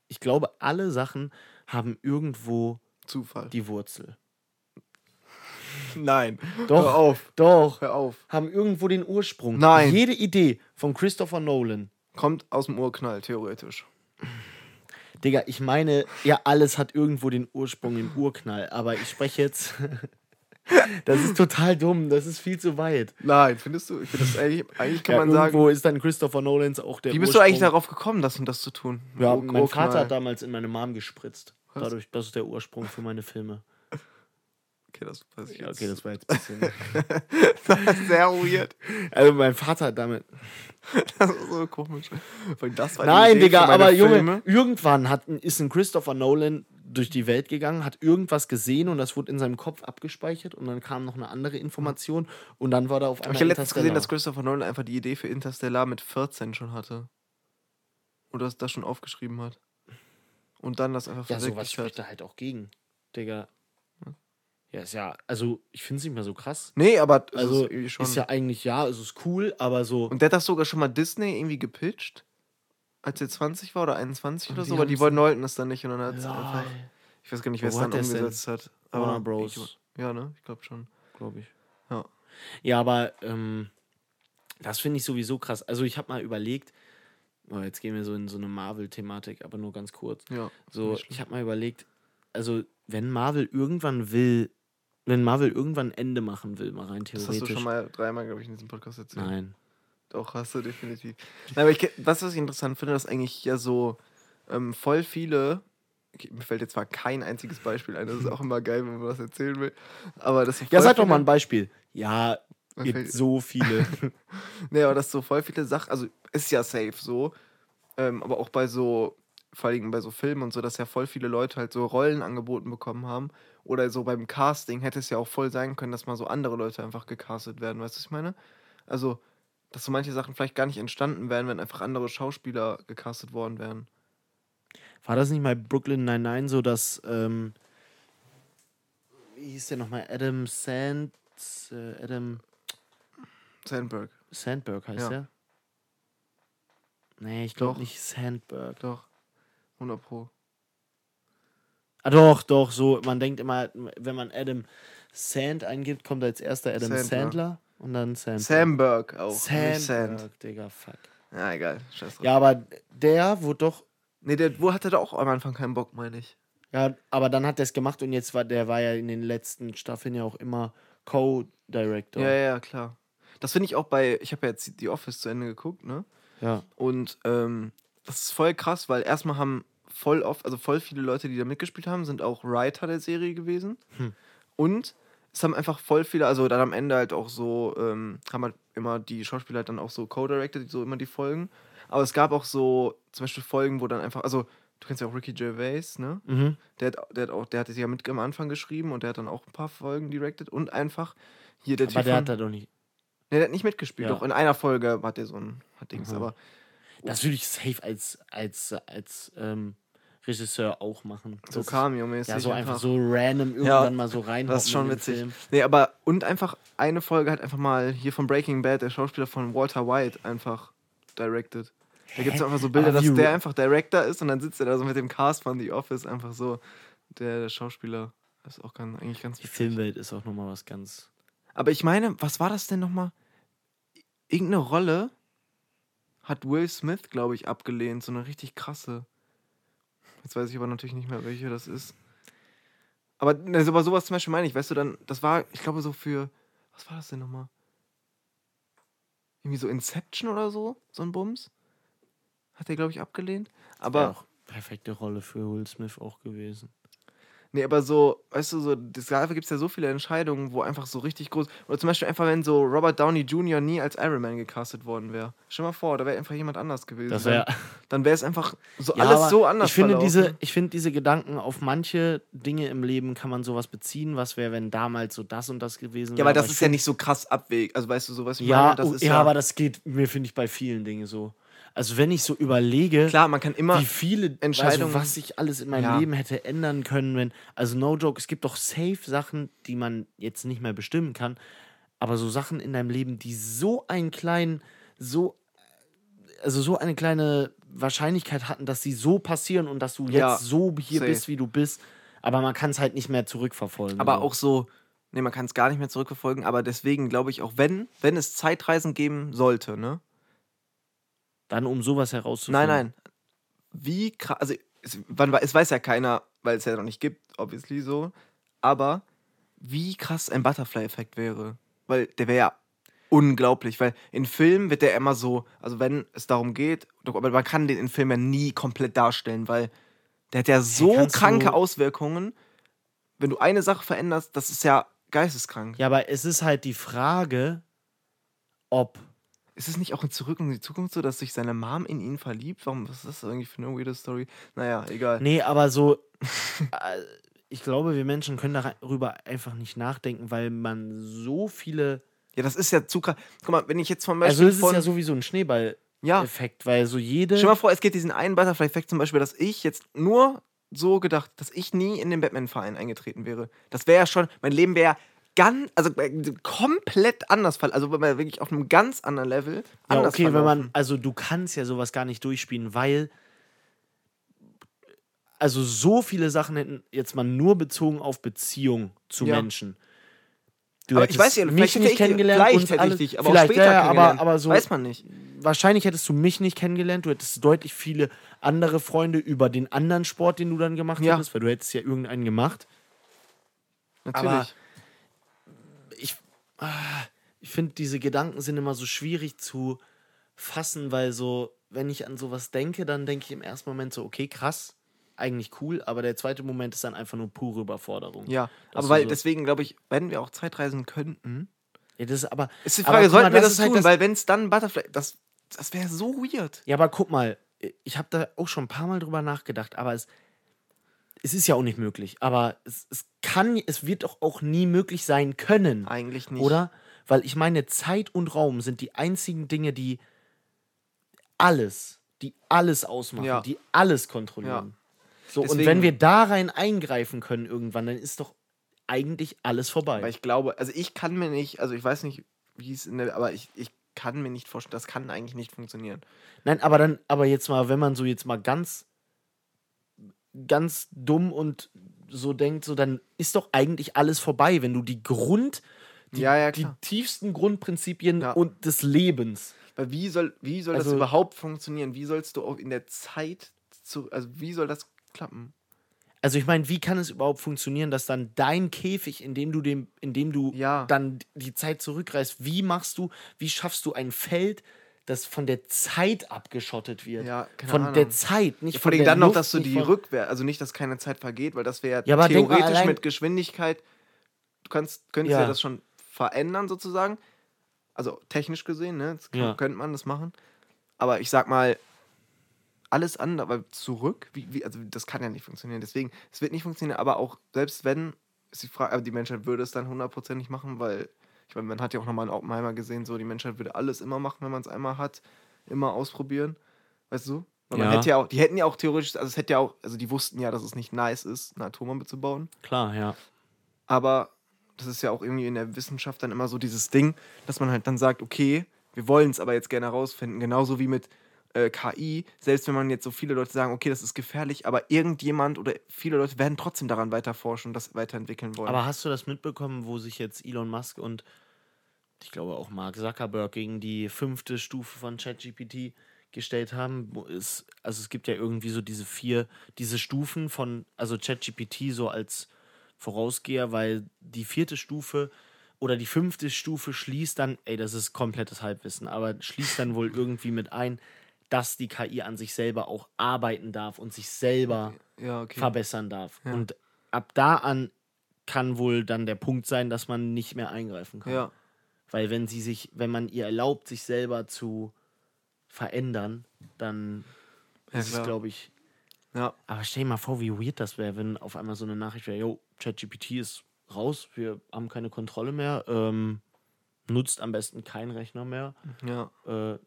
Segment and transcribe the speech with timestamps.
[0.09, 1.31] ich glaube, alle Sachen
[1.67, 3.49] haben irgendwo Zufall.
[3.51, 4.17] die Wurzel.
[6.05, 6.39] Nein,
[6.69, 8.17] Doch, hör auf, doch, hör auf.
[8.29, 9.59] haben irgendwo den Ursprung.
[9.59, 9.93] Nein.
[9.93, 11.91] Jede Idee von Christopher Nolan.
[12.17, 13.85] Kommt aus dem Urknall, theoretisch.
[15.25, 19.75] Digga, ich meine, ja, alles hat irgendwo den Ursprung im Urknall, aber ich spreche jetzt.
[21.05, 23.15] das ist total dumm, das ist viel zu weit.
[23.23, 24.01] Nein, findest du?
[24.03, 25.47] Ich finde das eigentlich, eigentlich kann Ja, man sagen.
[25.55, 27.69] irgendwo ist dann Christopher Nolans auch der Wie bist du eigentlich Ursprung.
[27.71, 29.01] darauf gekommen, das und das zu tun?
[29.19, 31.55] Ja, Ur- mein Vater hat damals in meine Mom gespritzt.
[31.75, 33.63] Dadurch, das ist der Ursprung für meine Filme.
[34.89, 35.77] Okay, das weiß ich jetzt.
[35.77, 36.61] okay, das war jetzt ein bisschen.
[37.67, 38.75] das ist sehr weird.
[39.11, 40.25] Also mein Vater hat damit.
[41.19, 42.11] Das ist so komisch.
[42.61, 44.43] War Nein, Digga, aber Junge, Filme.
[44.45, 49.17] irgendwann hat, ist ein Christopher Nolan durch die Welt gegangen, hat irgendwas gesehen und das
[49.17, 52.29] wurde in seinem Kopf abgespeichert und dann kam noch eine andere Information
[52.59, 54.09] und dann war da auf einmal ich habe letztens gesehen, dass.
[54.09, 57.09] Christopher Nolan einfach die Idee für Interstellar mit 14 schon hatte.
[58.33, 59.59] Oder dass das schon aufgeschrieben hat.
[60.61, 62.05] Und dann das einfach Ja, sowas verwirklicht spricht hat.
[62.05, 62.71] da halt auch gegen.
[63.15, 63.49] Digga.
[64.73, 66.73] Ja, ist ja, also ich finde es nicht mehr so krass.
[66.75, 68.05] Nee, aber Also ist schon.
[68.05, 70.07] ist ja eigentlich, ja, es ist cool, aber so.
[70.07, 72.25] Und der hat das sogar schon mal Disney irgendwie gepitcht,
[73.03, 75.69] als er 20 war oder 21 Und oder so, aber die wollten wollten es dann
[75.69, 76.65] nicht und dann hat es einfach.
[77.23, 78.19] Ich weiß gar nicht, wer es dann hat der's denn?
[78.19, 78.71] umgesetzt hat.
[78.91, 79.79] Warner Aber Bros.
[79.97, 80.33] Ja, ne?
[80.37, 80.87] Ich glaube schon.
[81.17, 81.47] glaube ich.
[81.91, 82.05] Ja.
[82.63, 83.71] Ja, aber ähm,
[84.61, 85.63] das finde ich sowieso krass.
[85.63, 86.73] Also ich habe mal überlegt,
[87.51, 90.25] oh, jetzt gehen wir so in so eine Marvel-Thematik, aber nur ganz kurz.
[90.31, 90.51] Ja.
[90.71, 91.87] So, ich habe mal überlegt,
[92.33, 94.51] also wenn Marvel irgendwann will,
[95.07, 97.41] wenn Marvel irgendwann ein Ende machen will, mal rein Das theoretisch.
[97.43, 99.25] hast du schon mal dreimal, glaube ich, in diesem Podcast erzählt.
[99.27, 99.55] Nein.
[100.11, 101.17] Doch, hast du definitiv.
[101.55, 103.97] Nein, aber ich, ke- was, ich interessant finde, dass eigentlich ja so
[104.49, 105.63] ähm, voll viele,
[106.15, 108.99] okay, mir fällt jetzt zwar kein einziges Beispiel ein, das ist auch immer geil, wenn
[108.99, 109.73] man was erzählen will,
[110.19, 111.71] aber das Ja, sag doch mal ein Beispiel.
[111.93, 112.39] Ja,
[112.77, 113.85] gibt fällt- so viele.
[114.71, 117.33] Nee, aber das so voll viele Sachen, also ist ja safe so,
[117.97, 119.17] ähm, aber auch bei so,
[119.57, 122.21] vor allem bei so Filmen und so, dass ja voll viele Leute halt so Rollen
[122.21, 123.31] angeboten bekommen haben.
[123.65, 126.57] Oder so beim Casting hätte es ja auch voll sein können, dass mal so andere
[126.57, 128.35] Leute einfach gecastet werden, weißt du, was ich meine?
[128.87, 129.19] Also,
[129.73, 133.59] dass so manche Sachen vielleicht gar nicht entstanden wären, wenn einfach andere Schauspieler gecastet worden
[133.59, 133.89] wären.
[135.05, 137.55] War das nicht mal Brooklyn 99 so, dass, ähm,
[139.37, 140.07] wie hieß der nochmal?
[140.11, 141.15] Adam Sand,
[141.71, 142.41] äh, Adam
[143.65, 145.09] Sandberg, Sandberg heißt Ja.
[145.09, 145.29] der?
[147.19, 148.79] Nee, ich glaube nicht Sandberg.
[148.81, 149.09] doch.
[149.79, 150.29] 100 Pro.
[152.03, 153.01] Ah, doch, doch, so.
[153.05, 154.65] Man denkt immer, wenn man Adam
[155.13, 157.05] Sand eingibt, kommt als erster Adam Sandler.
[157.05, 158.47] Sandler und dann Sandberg.
[158.47, 159.51] Sandberg auch.
[159.51, 160.31] nicht Sand.
[160.43, 160.99] Digga, fuck.
[161.33, 161.79] Ja, egal.
[161.93, 162.25] Scheiß drauf.
[162.25, 163.85] Ja, aber der wurde doch.
[164.21, 166.37] Nee, der, wo hatte da auch am Anfang keinen Bock, meine ich.
[166.73, 169.23] Ja, aber dann hat er es gemacht und jetzt war der war ja in den
[169.23, 170.75] letzten Staffeln ja auch immer
[171.05, 172.23] Co-Director.
[172.23, 172.97] Ja, ja, klar.
[173.41, 176.05] Das finde ich auch bei, ich habe ja jetzt The Office zu Ende geguckt, ne?
[176.41, 176.63] ja.
[176.75, 177.73] Und ähm,
[178.05, 179.65] das ist voll krass, weil erstmal haben
[179.97, 183.33] voll oft, also voll viele Leute, die da mitgespielt haben, sind auch Writer der Serie
[183.35, 183.79] gewesen.
[183.97, 184.13] Hm.
[184.57, 184.95] Und
[185.33, 188.55] es haben einfach voll viele, also dann am Ende halt auch so, ähm, haben halt
[188.75, 191.49] immer die Schauspieler halt dann auch so co-directed, so immer die Folgen.
[191.89, 194.43] Aber es gab auch so zum Beispiel Folgen, wo dann einfach, also
[194.81, 196.21] du kennst ja auch Ricky Gervais, ne?
[196.27, 196.57] Mhm.
[196.81, 199.11] Der hat, der hat auch, der hatte sich ja mit am Anfang geschrieben und der
[199.11, 201.15] hat dann auch ein paar Folgen directed und einfach
[201.65, 202.69] hier der Aber Typ der von- hat da doch nicht.
[203.31, 204.09] Nee, der hat nicht mitgespielt.
[204.11, 204.15] Ja.
[204.15, 206.17] Doch in einer Folge hat der so ein hat Dings, Aha.
[206.17, 206.35] aber
[207.03, 209.75] Das würde ich safe als, als, als ähm,
[210.27, 211.41] Regisseur auch machen.
[211.49, 212.35] so Cameo-mäßig.
[212.35, 214.47] Ja, so einfach so random irgendwann Ja, mal so rein.
[214.47, 215.27] Das ist schon witzig.
[215.51, 219.27] Nee, aber und einfach eine Folge hat einfach mal hier von Breaking Bad, der Schauspieler
[219.27, 220.73] von Walter White, einfach
[221.19, 221.73] directed.
[222.17, 224.61] Da gibt es einfach so Bilder, Aber dass der einfach Director ist und dann sitzt
[224.61, 226.61] er da so mit dem Cast von The Office einfach so.
[227.19, 228.13] Der, der Schauspieler.
[228.43, 229.57] Das ist auch ganz, eigentlich ganz Die witzig.
[229.57, 231.11] Filmwelt ist auch nochmal was ganz.
[231.55, 233.13] Aber ich meine, was war das denn nochmal?
[234.29, 235.11] Irgendeine Rolle
[236.23, 238.03] hat Will Smith, glaube ich, abgelehnt.
[238.03, 239.07] So eine richtig krasse.
[240.27, 241.95] Jetzt weiß ich aber natürlich nicht mehr, welche das ist.
[243.19, 245.83] Aber, also, aber sowas zum Beispiel meine ich, weißt du, dann, das war, ich glaube,
[245.83, 246.31] so für,
[246.73, 247.49] was war das denn nochmal?
[249.45, 251.53] Irgendwie so Inception oder so, so ein Bums.
[252.55, 253.53] Hat der, glaube ich, abgelehnt.
[253.79, 254.01] Aber.
[254.01, 256.71] Ja, auch perfekte Rolle für Will Smith auch gewesen.
[257.53, 260.87] Nee, aber so, weißt du, so, dafür gibt es ja so viele Entscheidungen, wo einfach
[260.87, 261.47] so richtig groß.
[261.69, 263.61] Oder zum Beispiel einfach, wenn so Robert Downey Jr.
[263.61, 265.33] nie als Iron Man gecastet worden wäre.
[265.49, 267.11] Stell mal vor, da wäre einfach jemand anders gewesen.
[267.11, 267.47] Das wär,
[267.89, 269.69] dann wäre es einfach so Ja, alles aber so anders.
[269.69, 270.07] Ich finde, verlaufen.
[270.23, 274.17] diese, ich finde diese Gedanken auf manche Dinge im Leben kann man sowas beziehen.
[274.17, 276.29] Was wäre, wenn damals so das und das gewesen Ja, wäre?
[276.31, 277.75] aber das ich ist ja nicht so krass abweg.
[277.75, 280.27] Also weißt du, sowas Ja, meine, das oh, ist ja, aber das geht mir, finde
[280.27, 281.33] ich, bei vielen Dingen so.
[281.77, 283.79] Also, wenn ich so überlege, klar, man kann immer.
[283.81, 285.99] wie viele Entscheidungen- also was ich alles in meinem Ja.
[285.99, 287.33] Leben hätte ändern können, wenn.
[287.55, 291.37] Also, no joke, es gibt doch safe Sachen, die man jetzt nicht mehr bestimmen kann.
[291.99, 294.63] Aber so Sachen in deinem Leben, die so einen kleinen,
[294.99, 295.37] so.
[296.43, 300.37] Also, so eine kleine Wahrscheinlichkeit hatten, dass sie so passieren und dass du jetzt Ja,
[300.39, 301.11] so hier safe.
[301.11, 301.81] bist, wie du bist.
[302.23, 304.01] Aber man kann es halt nicht mehr zurückverfolgen.
[304.01, 304.21] aber so.
[304.23, 304.67] auch so.
[305.13, 308.17] Nee, man kann es gar nicht mehr zurückverfolgen, aber deswegen glaube ich auch, wenn, wenn
[308.17, 310.01] es Zeitreisen geben sollte, ne?
[311.49, 312.67] Dann, um sowas herauszufinden.
[312.67, 312.95] Nein, nein.
[313.73, 314.39] Wie krass.
[314.41, 318.13] Also, es, wei- es weiß ja keiner, weil es ja noch nicht gibt, obviously so.
[318.61, 319.03] Aber
[319.57, 321.57] wie krass ein Butterfly-Effekt wäre.
[321.87, 322.53] Weil der wäre ja
[323.11, 323.79] unglaublich.
[323.81, 327.69] Weil in Filmen wird der immer so, also wenn es darum geht, aber man kann
[327.69, 329.71] den in Filmen ja nie komplett darstellen, weil
[330.33, 332.35] der hat ja so kannst kranke Auswirkungen.
[333.19, 335.79] Wenn du eine Sache veränderst, das ist ja geisteskrank.
[335.79, 337.63] Ja, aber es ist halt die Frage,
[338.71, 338.99] ob.
[339.57, 342.01] Ist es nicht auch in Zurück in die Zukunft so, dass sich seine Mom in
[342.01, 342.67] ihn verliebt?
[342.67, 344.27] Warum was ist das irgendwie für eine weirde Story?
[344.55, 345.19] Naja, egal.
[345.23, 345.99] Nee, aber so.
[346.61, 347.01] äh,
[347.49, 352.03] ich glaube, wir Menschen können darüber einfach nicht nachdenken, weil man so viele.
[352.35, 353.17] Ja, das ist ja zu krass.
[353.41, 356.67] Guck mal, wenn ich jetzt zum Beispiel Also, es ist ja sowieso ein Schneeball-Effekt, ja,
[356.67, 357.39] weil so jede.
[357.39, 361.01] stell mal vor, es geht diesen einen Butterfly-Effekt zum Beispiel, dass ich jetzt nur so
[361.01, 363.49] gedacht, dass ich nie in den Batman-Verein eingetreten wäre.
[363.71, 364.97] Das wäre ja schon, mein Leben wäre
[365.37, 366.11] ganz, also äh,
[366.43, 369.63] komplett anders, verl- also wirklich auf einem ganz anderen Level.
[369.91, 370.43] Ja, okay, wenn man.
[370.45, 370.71] verlaufen.
[370.73, 373.11] Also, du kannst ja sowas gar nicht durchspielen, weil.
[375.39, 379.37] Also, so viele Sachen hätten jetzt mal nur bezogen auf Beziehung zu Ja.
[379.37, 379.77] Menschen.
[380.89, 382.43] Du Aber ich weiß ja, mich nicht ich, kennengelernt.
[382.49, 384.51] vielleicht hätte ich dich, aber auch vielleicht, später ja, aber, aber so.
[384.51, 385.05] Weiß man nicht.
[385.41, 388.09] wahrscheinlich hättest du mich nicht kennengelernt, du hättest deutlich viele
[388.41, 391.15] andere Freunde über den anderen Sport, den du dann gemacht Ja.
[391.15, 392.69] hättest, weil du hättest ja irgendeinen gemacht.
[394.05, 394.33] Natürlich.
[394.33, 394.66] Ich, ah,
[397.41, 399.79] ich finde, diese Gedanken sind immer so schwierig zu
[400.35, 404.05] fassen, weil so, wenn ich an sowas denke, dann denke ich im ersten Moment so,
[404.05, 404.75] okay, krass,
[405.17, 408.27] eigentlich cool, aber der zweite Moment ist dann einfach nur pure Überforderung.
[408.29, 411.49] ja, aber weil so- deswegen glaube ich, wenn wir auch Zeitreisen könnten,
[411.99, 412.51] Ja, das ist aber.
[412.65, 413.85] ist die aber Frage, mal, sollten wir das ist halt tun?
[413.85, 415.17] weil wenn es dann Butterfly, das,
[415.57, 416.63] das wäre so weird.
[416.67, 417.39] Ja, aber guck mal,
[417.85, 420.07] ich habe da auch schon ein paar Mal drüber nachgedacht, aber es,
[421.27, 422.17] es ist ja auch nicht möglich.
[422.21, 426.41] Aber es, es kann, es wird doch auch nie möglich sein können, Eigentlich nicht.
[426.41, 426.71] oder?
[427.09, 429.99] Weil ich meine, Zeit und Raum sind die einzigen Dinge, die
[431.39, 433.41] alles, die alles ausmachen, Ja.
[433.41, 434.77] die alles kontrollieren.
[435.29, 438.35] So, und Deswegen- wenn wir da rein eingreifen können irgendwann, dann ist doch
[438.87, 440.01] eigentlich alles vorbei.
[440.03, 442.23] Weil ich glaube, also ich kann mir nicht, also ich weiß nicht,
[442.55, 445.53] wie es in der, aber ich, ich kann mir nicht vorstellen, das kann eigentlich nicht
[445.53, 446.01] funktionieren.
[446.45, 448.87] Nein, aber dann, aber jetzt mal, wenn man so jetzt mal ganz,
[450.47, 451.71] ganz dumm und
[452.09, 455.63] so denkt, so dann ist doch eigentlich alles vorbei, wenn du die Grund,
[456.13, 458.33] die, Ja, ja, die tiefsten Grundprinzipien Ja.
[458.33, 459.55] und des Lebens.
[459.75, 461.95] Weil wie soll, wie soll das Also- überhaupt funktionieren?
[461.95, 463.53] Wie sollst du auch in der Zeit
[463.83, 465.53] zu, also wie soll das klappen?
[466.23, 469.61] Also ich meine, wie kann es überhaupt funktionieren, dass dann dein Käfig, in dem du
[469.61, 470.85] dem, in dem du Ja.
[470.87, 474.63] dann die Zeit zurückreißt, wie machst du, wie schaffst du ein Feld,
[475.07, 477.27] das von der Zeit abgeschottet wird?
[477.27, 478.11] Ja, keine von der Ahnung.
[478.11, 480.45] Zeit, nicht Ja, von vor allem der dann noch, Luft, dass du die Rückwehr, also
[480.45, 483.83] nicht, dass keine Zeit vergeht, weil das wäre Ja, theoretisch mit Geschwindigkeit,
[484.65, 485.43] du kannst, könntest ja.
[485.43, 485.47] Ja.
[485.49, 487.19] das schon verändern sozusagen.
[487.95, 489.19] Also technisch gesehen, ne?
[489.31, 489.55] Kann, Ja.
[489.55, 490.33] könnte man das machen.
[490.99, 491.79] Aber ich sag mal,
[492.91, 495.81] alles andere, aber zurück, wie, wie, also das kann ja nicht funktionieren.
[495.81, 498.15] Deswegen, es wird nicht funktionieren, aber auch selbst wenn,
[498.51, 501.09] ist die Frage, aber die Menschheit würde es dann hundertprozentig machen, weil,
[501.49, 504.01] ich meine, man hat ja auch nochmal in Oppenheimer gesehen, so die Menschheit würde alles
[504.01, 505.23] immer machen, wenn man es einmal hat,
[505.67, 506.57] immer ausprobieren.
[507.11, 507.45] Weißt du?
[507.69, 507.95] Weil man Ja.
[507.97, 510.11] hätte ja auch, die hätten ja auch theoretisch, also es hätte ja auch, also die
[510.11, 512.49] wussten ja, dass es nicht nice ist, eine Atombombe zu bauen.
[512.63, 513.15] Klar, ja.
[513.87, 514.31] Aber
[514.77, 517.15] das ist ja auch irgendwie in der Wissenschaft dann immer so dieses Ding,
[517.47, 520.41] dass man halt dann sagt, okay, wir wollen es aber jetzt gerne herausfinden.
[520.41, 521.09] Genauso wie mit
[521.57, 522.25] äh, KI.
[522.39, 525.75] Selbst wenn man jetzt so viele Leute sagen, okay, das ist gefährlich, aber irgendjemand oder
[525.89, 528.69] viele Leute werden trotzdem daran weiter forschen und das weiterentwickeln wollen.
[528.69, 531.25] Aber hast du das mitbekommen, wo sich jetzt Elon Musk und
[532.23, 535.95] ich glaube auch Mark Zuckerberg gegen die fünfte Stufe von ChatGPT
[536.33, 539.47] gestellt haben, es, also es gibt ja irgendwie so diese vier,
[539.79, 542.49] diese Stufen von, also ChatGPT so als
[542.99, 545.31] Vorausgeher, weil die vierte Stufe
[545.79, 550.11] oder die fünfte Stufe schließt dann, ey, das ist komplettes Halbwissen, aber schließt dann wohl
[550.15, 550.99] irgendwie mit ein,
[551.49, 555.59] dass die KI an sich selber auch arbeiten darf und sich selber Ja, okay.
[555.59, 556.41] verbessern darf.
[556.45, 556.53] Ja.
[556.55, 556.75] Und
[557.11, 557.91] ab da an
[558.47, 561.33] kann wohl dann der Punkt sein, dass man nicht mehr eingreifen kann.
[561.33, 561.53] Ja.
[562.11, 564.93] Weil wenn sie sich, wenn man ihr erlaubt, sich selber zu
[565.69, 566.45] verändern,
[566.79, 567.25] dann
[567.93, 568.25] Ja, ist es, klar.
[568.25, 568.71] glaube ich.
[569.35, 569.55] Ja.
[569.67, 572.27] Aber stell dir mal vor, wie weird das wäre, wenn auf einmal so eine Nachricht
[572.27, 576.41] wäre, yo, ChatGPT ist raus, wir haben keine Kontrolle mehr, ähm,
[577.09, 578.75] nutzt am besten keinen Rechner mehr.
[579.07, 579.31] Ja.
[579.47, 579.79] Äh,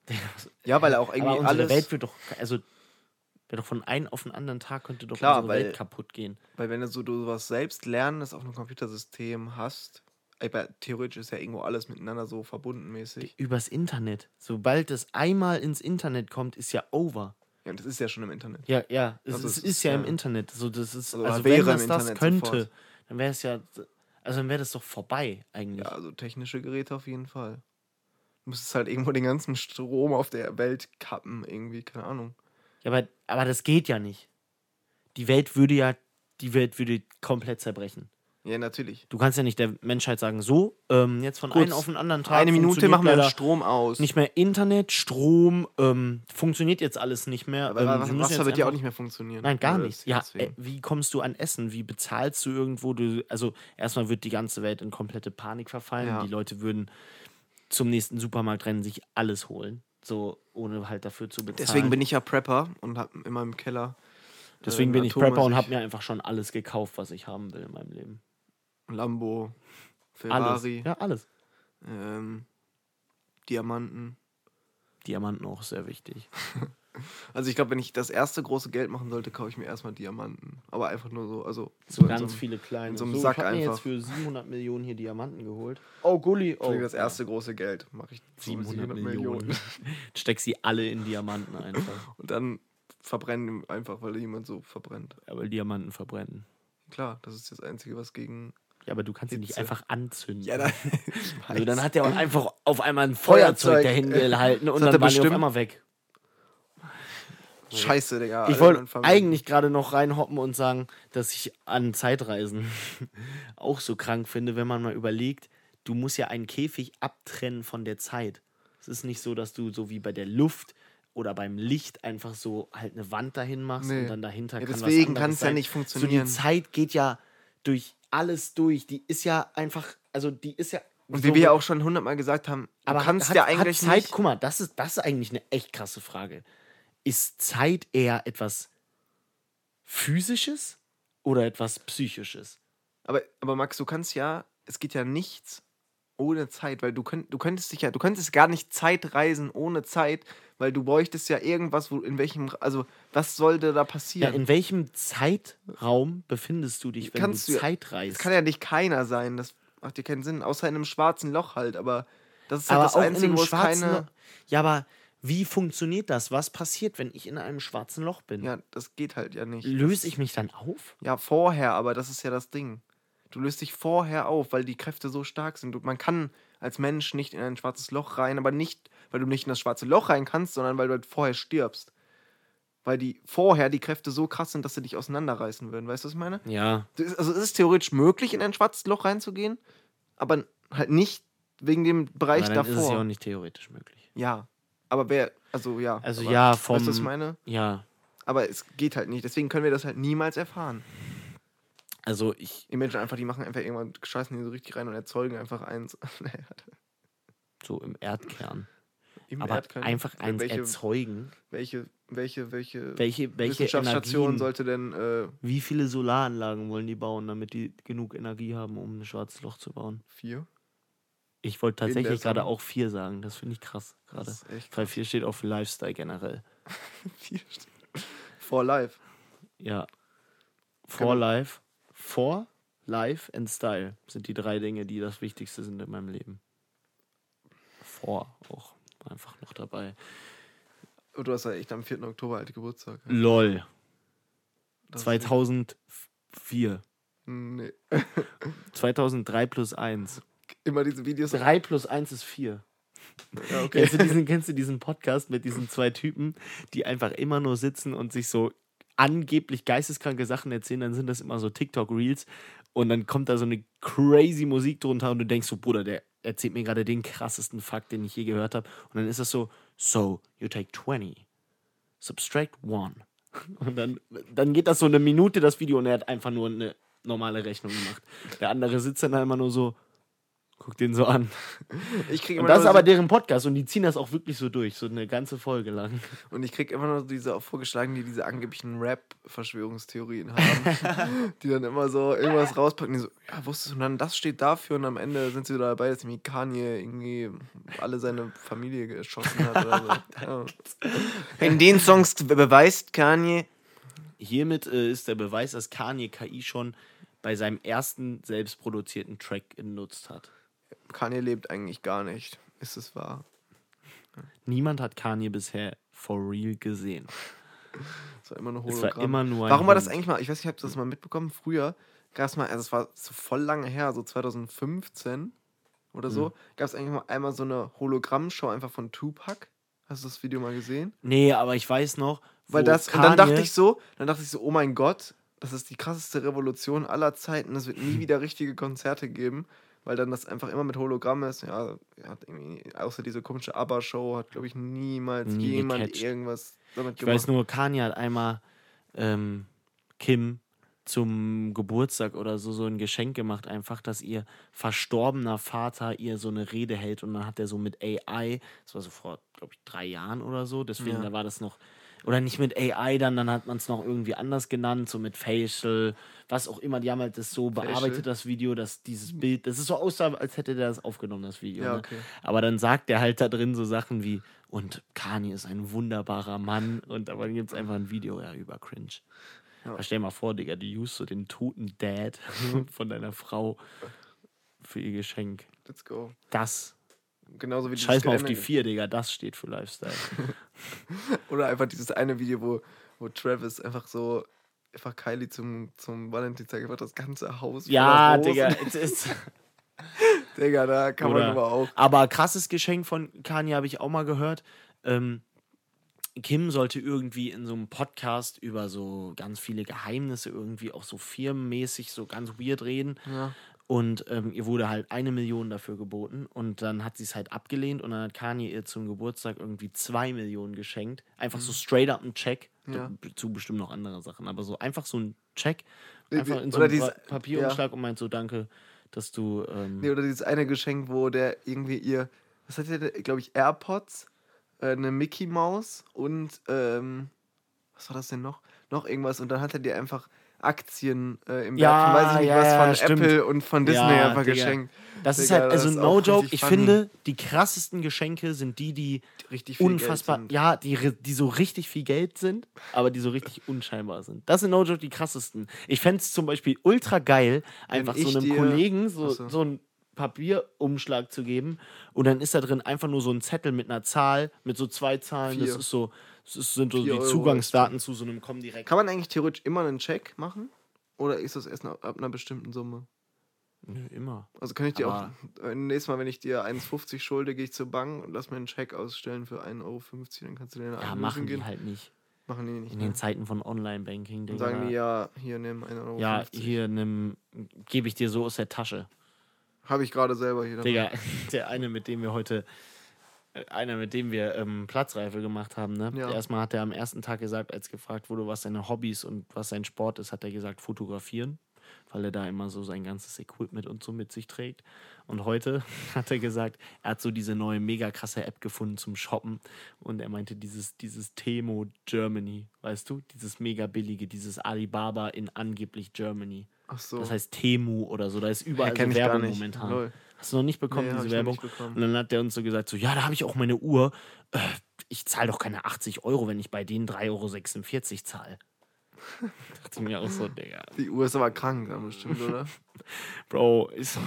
[0.65, 1.69] Ja, weil auch aber irgendwie unsere alles.
[1.69, 2.55] Welt wird doch, also
[3.49, 6.13] wäre doch von einem auf den anderen Tag könnte doch Klar, unsere weil- Welt kaputt
[6.13, 6.37] gehen.
[6.55, 10.03] Weil wenn du so du was selbst lernendes auf einem Computersystem hast,
[10.41, 13.37] aber theoretisch ist ja irgendwo alles miteinander so verbunden mäßig.
[13.37, 14.29] Übers Internet.
[14.37, 17.35] Sobald es einmal ins Internet kommt, ist ja over.
[17.65, 18.65] Ja, und das ist ja schon im Internet.
[18.67, 20.51] Ja, ja, es, Also es es ist ist ja ja- im Internet.
[20.51, 22.69] So, das ist, Also, also, wäre wenn das das Internet könnte, sofort.
[23.09, 23.59] dann wäre es ja,
[24.29, 25.85] also dann wäre das doch vorbei eigentlich.
[25.85, 27.63] Ja, also technische Geräte auf jeden Fall.
[28.45, 32.35] Du müsstest halt irgendwo den ganzen Strom auf der Welt kappen, irgendwie, keine Ahnung.
[32.83, 34.29] Ja, aber, aber das geht ja nicht.
[35.17, 35.95] Die Welt würde ja,
[36.41, 38.11] die Welt würde komplett zerbrechen.
[38.45, 39.05] Ja, natürlich.
[39.09, 41.97] Du kannst ja nicht der Menschheit sagen, so, ähm, jetzt von Kurz, einem auf den
[41.97, 42.37] anderen Tag.
[42.37, 43.99] Eine Minute machen wir Strom aus.
[43.99, 47.69] Nicht mehr Internet, Strom, ähm, funktioniert jetzt alles nicht mehr.
[47.69, 49.43] aber ähm, müssen Wasser wird ja auch nicht mehr funktionieren.
[49.43, 50.07] Nein, gar nicht.
[50.07, 51.73] Ja, äh, wie kommst du an Essen?
[51.73, 52.93] Wie bezahlst du irgendwo?
[52.93, 56.07] Du, also erstmal wird die ganze Welt in komplette Panik verfallen.
[56.07, 56.23] Ja.
[56.23, 56.89] Die Leute würden
[57.67, 59.83] zum nächsten Supermarkt rennen, sich alles holen.
[60.01, 61.67] So, ohne halt dafür zu bezahlen.
[61.67, 63.95] Deswegen bin ich ja Prepper und habe in meinem Keller.
[64.65, 67.53] Deswegen äh, bin ich Prepper und habe mir einfach schon alles gekauft, was ich haben
[67.53, 68.21] will in meinem Leben.
[68.95, 69.51] Lambo,
[70.23, 70.61] Alles.
[70.61, 71.27] Ferrari, Ja, alles.
[71.87, 72.45] ähm,
[73.49, 74.17] Diamanten.
[75.07, 76.29] Diamanten auch sehr wichtig.
[77.33, 79.93] Also ich glaube, wenn ich das erste große Geld machen sollte, kaufe ich mir erstmal
[79.93, 80.57] Diamanten.
[80.69, 82.89] Aber einfach nur so, also So ganz einem- viele kleine.
[82.89, 85.79] in so einem ich Sack habe mir jetzt für 700 Millionen hier Diamanten geholt.
[86.01, 86.57] Oh, Gulli.
[86.59, 89.55] Oh, Das erste große Geld mache ich so 700 Millionen.
[90.17, 92.17] Steck sie alle in Diamanten einfach.
[92.17, 92.59] Und dann
[93.01, 95.15] verbrennen einfach, weil jemand so verbrennt.
[95.27, 96.45] Aber Diamanten verbrennen.
[96.89, 98.51] Klar, das ist das Einzige, was gegen.
[98.89, 100.43] Ja, aber du kannst sie nicht einfach anzünden.
[100.43, 100.71] Ja, dann,
[101.47, 104.81] Also dann hat er auch einfach auf einmal ein Feuerzeug Feuerzeug, dahin äh, gehalten und
[104.81, 105.83] dann er waren die auf einmal weg.
[107.71, 108.49] Scheiße, Digga.
[108.49, 112.65] Ich wollte eigentlich gerade noch reinhoppen und sagen, dass ich an Zeitreisen
[113.55, 115.49] auch so krank finde, wenn man mal überlegt,
[115.83, 118.41] du musst ja einen Käfig abtrennen von der Zeit.
[118.81, 120.73] Es ist nicht so, dass du so wie bei der Luft
[121.13, 124.01] oder beim Licht einfach so halt eine Wand dahin machst Nee.
[124.01, 126.25] und dann dahinter Ja, kann deswegen was kann es ja nicht So funktionieren.
[126.25, 127.19] die Zeit geht ja
[127.63, 128.87] durch alles durch.
[128.87, 131.83] Die ist ja einfach, also die ist ja Und so wie wir ja auch schon
[131.83, 134.11] hundertmal gesagt haben, du aber kannst hat, ja eigentlich Zeit, nicht.
[134.11, 136.43] guck mal, das ist, das ist eigentlich eine echt krasse Frage.
[137.03, 138.69] Ist Zeit eher etwas
[139.85, 140.79] physisches
[141.23, 142.59] oder etwas psychisches?
[143.03, 145.63] Aber, aber Max, du kannst ja, es geht ja nichts
[146.19, 149.49] ohne Zeit, weil du, könnt, du könntest dich ja, du könntest gar nicht Zeit reisen
[149.49, 150.25] ohne Zeit,
[150.57, 154.33] weil du bräuchtest ja irgendwas, wo in welchem, also was sollte da Ja, passieren?
[154.35, 158.17] in welchem Zeitraum befindest du dich, wenn Kannst du Zeit reist?
[158.17, 161.31] das kann ja nicht keiner sein, das macht dir keinen Sinn, außer in einem schwarzen
[161.31, 162.05] Loch halt, aber
[162.49, 163.91] das ist halt aber das Einzige, wo es keine.
[163.99, 164.03] Loch.
[164.47, 164.85] Ja, aber
[165.21, 166.31] wie funktioniert das?
[166.31, 168.43] Was passiert, wenn ich in einem schwarzen Loch bin?
[168.43, 169.65] Ja, das geht halt ja nicht.
[169.67, 170.95] Löse ich mich dann auf?
[171.01, 172.81] Ja, vorher, aber das ist ja das Ding.
[173.31, 175.75] Du löst dich vorher auf, weil die Kräfte so stark sind.
[175.75, 179.25] Und man kann als Mensch nicht in ein schwarzes Loch rein, aber nicht, weil du
[179.27, 181.91] nicht in das schwarze Loch rein kannst, sondern weil du halt vorher stirbst.
[182.85, 185.87] Weil die vorher die Kräfte so krass sind, dass sie dich auseinanderreißen würden.
[185.87, 186.39] Weißt du, was ich meine?
[186.45, 186.87] Ja.
[186.95, 189.57] Das ist- Also es ist theoretisch möglich, in ein schwarzes Loch reinzugehen,
[190.15, 191.23] aber halt nicht
[191.61, 193.03] wegen dem Bereich Aber dann ist es ja auch davor.
[193.03, 194.09] nicht theoretisch möglich.
[194.15, 194.47] Ja.
[194.87, 195.99] Aber wer, also ja.
[196.01, 197.37] Also aber, ja, Weißt du, was ich vom- meine?
[197.45, 197.83] Ja.
[198.25, 199.23] Aber es geht halt nicht.
[199.23, 200.83] Deswegen können wir das halt niemals erfahren.
[202.09, 204.95] Also ich, Die Menschen einfach, die machen einfach irgendwann, scheißen die so richtig rein und
[204.95, 205.95] erzeugen einfach eins.
[207.63, 208.67] so im Erdkern.
[209.27, 209.83] Im aber Erdkern.
[209.83, 211.29] einfach eins welche, erzeugen.
[211.51, 216.95] welche, welche, welche, Welche, welche Wissenschaftsstation Energien, sollte denn, äh, wie viele Solaranlagen wollen die
[216.95, 220.03] bauen, damit die genug Energie haben, um ein schwarzes Loch zu bauen?
[220.07, 220.47] vier?
[221.43, 223.21] Ich wollte tatsächlich gerade auch vier sagen.
[223.21, 224.35] Das finde ich krass gerade.
[224.71, 226.43] Weil vier steht auch für Lifestyle generell.
[227.17, 227.39] vier.
[228.39, 228.99] For life.
[229.59, 229.85] Ja.
[230.87, 231.13] For Genau.
[231.13, 231.61] Life,
[232.09, 232.47] For
[232.87, 236.39] Life and Style sind die drei Dinge, die das Wichtigste sind in meinem Leben.
[237.83, 238.73] For auch
[239.07, 239.93] einfach noch dabei.
[241.13, 242.01] Und du hast ja echt am 4.
[242.01, 242.99] Oktober alte Geburtstag.
[243.05, 243.63] LOL.
[244.89, 246.81] Das ist 2004.
[247.27, 247.73] Nee.
[248.73, 250.23] 2003 plus 1.
[250.63, 251.29] Immer diese Videos.
[251.29, 252.63] 3 plus 1 ist 4.
[253.51, 253.81] Ja, okay.
[253.81, 256.33] Kennst, du diesen, kennst du diesen Podcast mit diesen zwei Typen,
[256.73, 258.51] die einfach immer nur sitzen und sich so
[258.99, 260.81] angeblich geisteskranke Sachen erzählen?
[260.81, 262.25] Dann sind das immer so TikTok-Reels
[262.73, 266.03] und dann kommt da so eine crazy Musik drunter und du denkst so, Bruder, der
[266.21, 268.67] erzählt mir gerade den krassesten Fakt, den ich je gehört habe.
[268.89, 271.25] Und dann ist das so, so, you take 20,
[271.99, 272.93] subtract 1.
[273.59, 273.99] Und dann,
[274.33, 277.45] dann geht das so eine Minute, das Video, und er hat einfach nur eine normale
[277.45, 278.01] Rechnung gemacht.
[278.39, 279.75] Der andere sitzt dann immer nur so,
[280.59, 281.31] guckt den so an.
[282.11, 284.11] Ich krieg Und immer das ist aber so- deren Podcast und die ziehen das auch
[284.11, 285.99] wirklich so durch, so eine ganze Folge lang.
[286.29, 291.33] Und ich krieg immer nur diese auch vorgeschlagen, die diese angeblichen Rap-Verschwörungstheorien haben.
[291.43, 294.41] die dann immer so irgendwas rauspacken, die so, ja, wusstest du, und dann das steht
[294.41, 297.29] dafür und am Ende sind sie dabei, dass irgendwie Kanye irgendwie
[297.79, 299.89] alle seine Familie geschossen hat oder so.
[300.21, 300.45] Ja.
[301.39, 303.45] In den Songs beweist Kanye.
[304.17, 306.75] Hiermit äh, ist der Beweis, dass Kanye KI schon
[307.21, 310.29] bei seinem ersten selbstproduzierten Track genutzt hat.
[310.93, 312.39] Kanye lebt eigentlich gar nicht.
[312.59, 313.23] Ist es wahr?
[314.45, 317.07] Niemand hat Kanye bisher for real gesehen.
[318.23, 318.97] Es war immer nur Es Hologramm.
[318.97, 320.19] war immer nur Warum war das eigentlich mal?
[320.21, 321.29] Ich weiß nicht, habt ihr das mal mitbekommen?
[321.29, 321.75] Früher
[322.15, 325.31] gab es mal, also es war so voll lange her, so 2015
[325.93, 329.47] oder so, gab es eigentlich mal einmal so eine Hologrammshow einfach von Tupac.
[329.87, 330.93] Hast du das Video mal gesehen?
[331.01, 334.21] Nee, aber ich weiß noch, Weil das, und dann dachte Kanye- ich so, dann dachte
[334.23, 337.55] ich so, oh mein Gott, das ist die krasseste Revolution aller Zeiten.
[337.55, 339.45] Es wird nie wieder richtige Konzerte geben,
[339.83, 341.41] weil dann das einfach immer mit Hologramm ist.
[341.43, 345.95] Ja, hat irgendwie, außer diese komische ABBA-Show, hat, glaube ich, niemals Nie jemand gecatcht.
[345.95, 347.15] irgendwas damit Ich gemacht.
[347.15, 348.41] weiß nur, Kanye hat einmal
[348.95, 349.47] ähm,
[349.99, 350.39] Kim
[350.85, 356.29] zum Geburtstag oder so so ein Geschenk gemacht, einfach, dass ihr verstorbener Vater ihr so
[356.29, 359.53] eine Rede hält und dann hat er so mit AI, das war so vor, glaube
[359.53, 361.03] ich, drei Jahren oder so, deswegen Ja.
[361.03, 361.59] da war das noch,
[362.05, 365.17] oder nicht mit AI dann, dann hat man es noch irgendwie anders genannt, so mit
[365.17, 365.95] Facial,
[366.27, 367.73] was auch immer, die haben halt das so Facial?
[367.73, 371.23] bearbeitet, das Video, dass dieses Bild, das ist so aussah, als hätte der das aufgenommen,
[371.23, 371.63] das Video.
[371.63, 371.79] Ja, ne?
[371.79, 371.97] okay.
[372.23, 376.39] Aber dann sagt er halt da drin so Sachen wie, und Kanye ist ein wunderbarer
[376.39, 376.79] Mann.
[376.87, 378.87] Und aber dann gibt es einfach ein Video, ja, über Cringe.
[379.63, 379.73] Ja.
[379.73, 382.19] Aber stell dir mal vor, Digga, du usst so den toten Dad
[382.71, 383.57] von deiner Frau
[384.63, 385.45] für ihr Geschenk.
[385.67, 386.11] Let's go.
[386.29, 386.75] Das.
[387.37, 389.91] Genauso wie Scheiß mal auf die vier, Digga, das steht für Lifestyle.
[391.29, 392.61] Oder einfach dieses eine Video, wo,
[392.97, 394.23] wo Travis einfach so
[394.73, 399.09] einfach Kylie zum, zum Valentinstag einfach das ganze Haus ja, Digga, es ist.
[400.37, 401.67] Digga, da kann man Oder- aber auch.
[401.75, 404.43] Aber krasses Geschenk von Kanye habe ich auch mal gehört.
[404.83, 405.21] Ähm,
[406.21, 410.97] Kim sollte irgendwie in so einem Podcast über so ganz viele Geheimnisse irgendwie auch so
[410.97, 412.99] firmenmäßig so ganz weird reden.
[413.05, 413.33] Ja.
[413.71, 416.25] Und ähm, ihr wurde halt eine Million dafür geboten.
[416.25, 417.83] Und dann hat sie es halt abgelehnt.
[417.83, 421.03] Und dann hat Kanye ihr zum Geburtstag irgendwie zwei Millionen geschenkt.
[421.17, 422.49] Einfach so straight up ein Check.
[422.65, 422.73] Mhm.
[422.73, 422.91] Ja.
[423.15, 424.27] Zu bestimmt noch andere Sachen.
[424.27, 425.65] Aber so einfach so ein Check.
[426.09, 428.47] Äh, Einfach in so einem dieses- Papierumschlag und meint so, danke,
[428.89, 429.45] dass du.
[429.47, 432.09] Ähm, Nee, oder dieses eine Geschenk, wo der irgendwie ihr,
[432.47, 434.07] was hat der, glaube ich, AirPods,
[434.61, 437.11] äh, eine Mickey Maus und, ähm,
[437.75, 438.41] was war das denn noch?
[438.71, 439.19] Noch irgendwas.
[439.19, 440.09] Und dann hat er dir einfach
[440.41, 443.01] Aktien äh, im Ja, Wert von, weiß ich nicht ja, was, von stimmt.
[443.01, 444.33] Apple und von Disney Ja, einfach Digga.
[444.33, 444.73] geschenkt.
[445.03, 446.49] Das ist Digga, halt, das also ist no joke, ich funny.
[446.57, 450.35] finde, die krassesten Geschenke sind die, die Richtig viel unfassbar, Geld sind.
[450.35, 454.23] ja, die, die so richtig viel Geld sind, aber die so richtig unscheinbar sind.
[454.27, 455.47] Das sind no joke die krassesten.
[455.67, 459.41] Ich fände es zum Beispiel ultra geil, einfach so einem dir- Kollegen so, Ach so.
[459.41, 459.59] einen
[459.95, 461.57] Papierumschlag zu geben
[461.93, 464.67] und dann ist da drin einfach nur so ein Zettel mit einer Zahl, mit so
[464.67, 465.39] zwei Zahlen.
[465.39, 465.59] Das Vier.
[465.59, 465.91] ist so,
[466.33, 468.67] das sind so die Euro Zugangsdaten zu so einem Comdirect.
[468.67, 470.49] Kann man eigentlich theoretisch immer einen Check machen?
[470.97, 472.85] Oder ist das erst ab einer bestimmten Summe?
[473.65, 474.29] Nö, immer.
[474.39, 477.43] Also kann ich dir Aber- auch, äh, nächstes Mal, wenn ich dir 1,50 schulde, gehe
[477.45, 479.81] ich zur Bank und lass mir einen Check ausstellen für 1,50 Euro,
[480.21, 481.39] dann kannst du den Ja, einlösen machen gehen.
[481.39, 481.91] die halt nicht.
[482.27, 482.71] Machen die nicht.
[482.73, 482.85] In Ne?
[482.85, 485.99] den Zeiten von Online-Banking, Dann sagen die ja, hier nimm 1,50 Euro.
[485.99, 487.17] Ja, hier nimm,
[487.67, 488.87] gebe ich dir so aus der Tasche.
[489.63, 490.57] Habe ich gerade selber hier.
[490.57, 490.69] dabei.
[490.69, 490.91] Digga,
[491.31, 492.45] der eine, mit dem wir heute,
[493.49, 495.91] einer, mit dem wir ähm, Platzreife gemacht haben, ne?
[495.95, 496.11] Ja.
[496.11, 499.49] Erstmal hat er am ersten Tag gesagt, als gefragt wurde, was seine Hobbys und was
[499.49, 501.39] sein Sport ist, hat er gesagt, fotografieren,
[501.91, 504.63] weil er da immer so sein ganzes Equipment und so mit sich trägt.
[505.07, 505.63] Und heute
[505.95, 509.39] hat er gesagt, er hat so diese neue mega krasse App gefunden zum Shoppen
[509.79, 513.01] und er meinte dieses, dieses Temo Germany, weißt du?
[513.13, 516.47] Dieses mega billige, dieses Alibaba in angeblich Germany.
[516.67, 516.99] Ach so.
[516.99, 519.69] Das heißt Temu oder so, da ist überall kenn so Werbung momentan.
[519.69, 519.91] Lol.
[520.19, 521.39] Hast du noch nicht bekommen, Nee, diese Werbung?
[521.59, 523.91] Und dann hat der uns so gesagt, so, ja, da habe ich auch meine Uhr.
[524.31, 524.39] Äh,
[524.89, 528.39] ich zahle doch keine 80 Euro, wenn ich bei denen 3,46 Euro zahle.
[529.63, 530.61] dachte ich mir auch so, Digga.
[530.77, 532.45] Die Uhr ist aber krank, dann bestimmt, oder?
[533.29, 533.97] Bro, ist.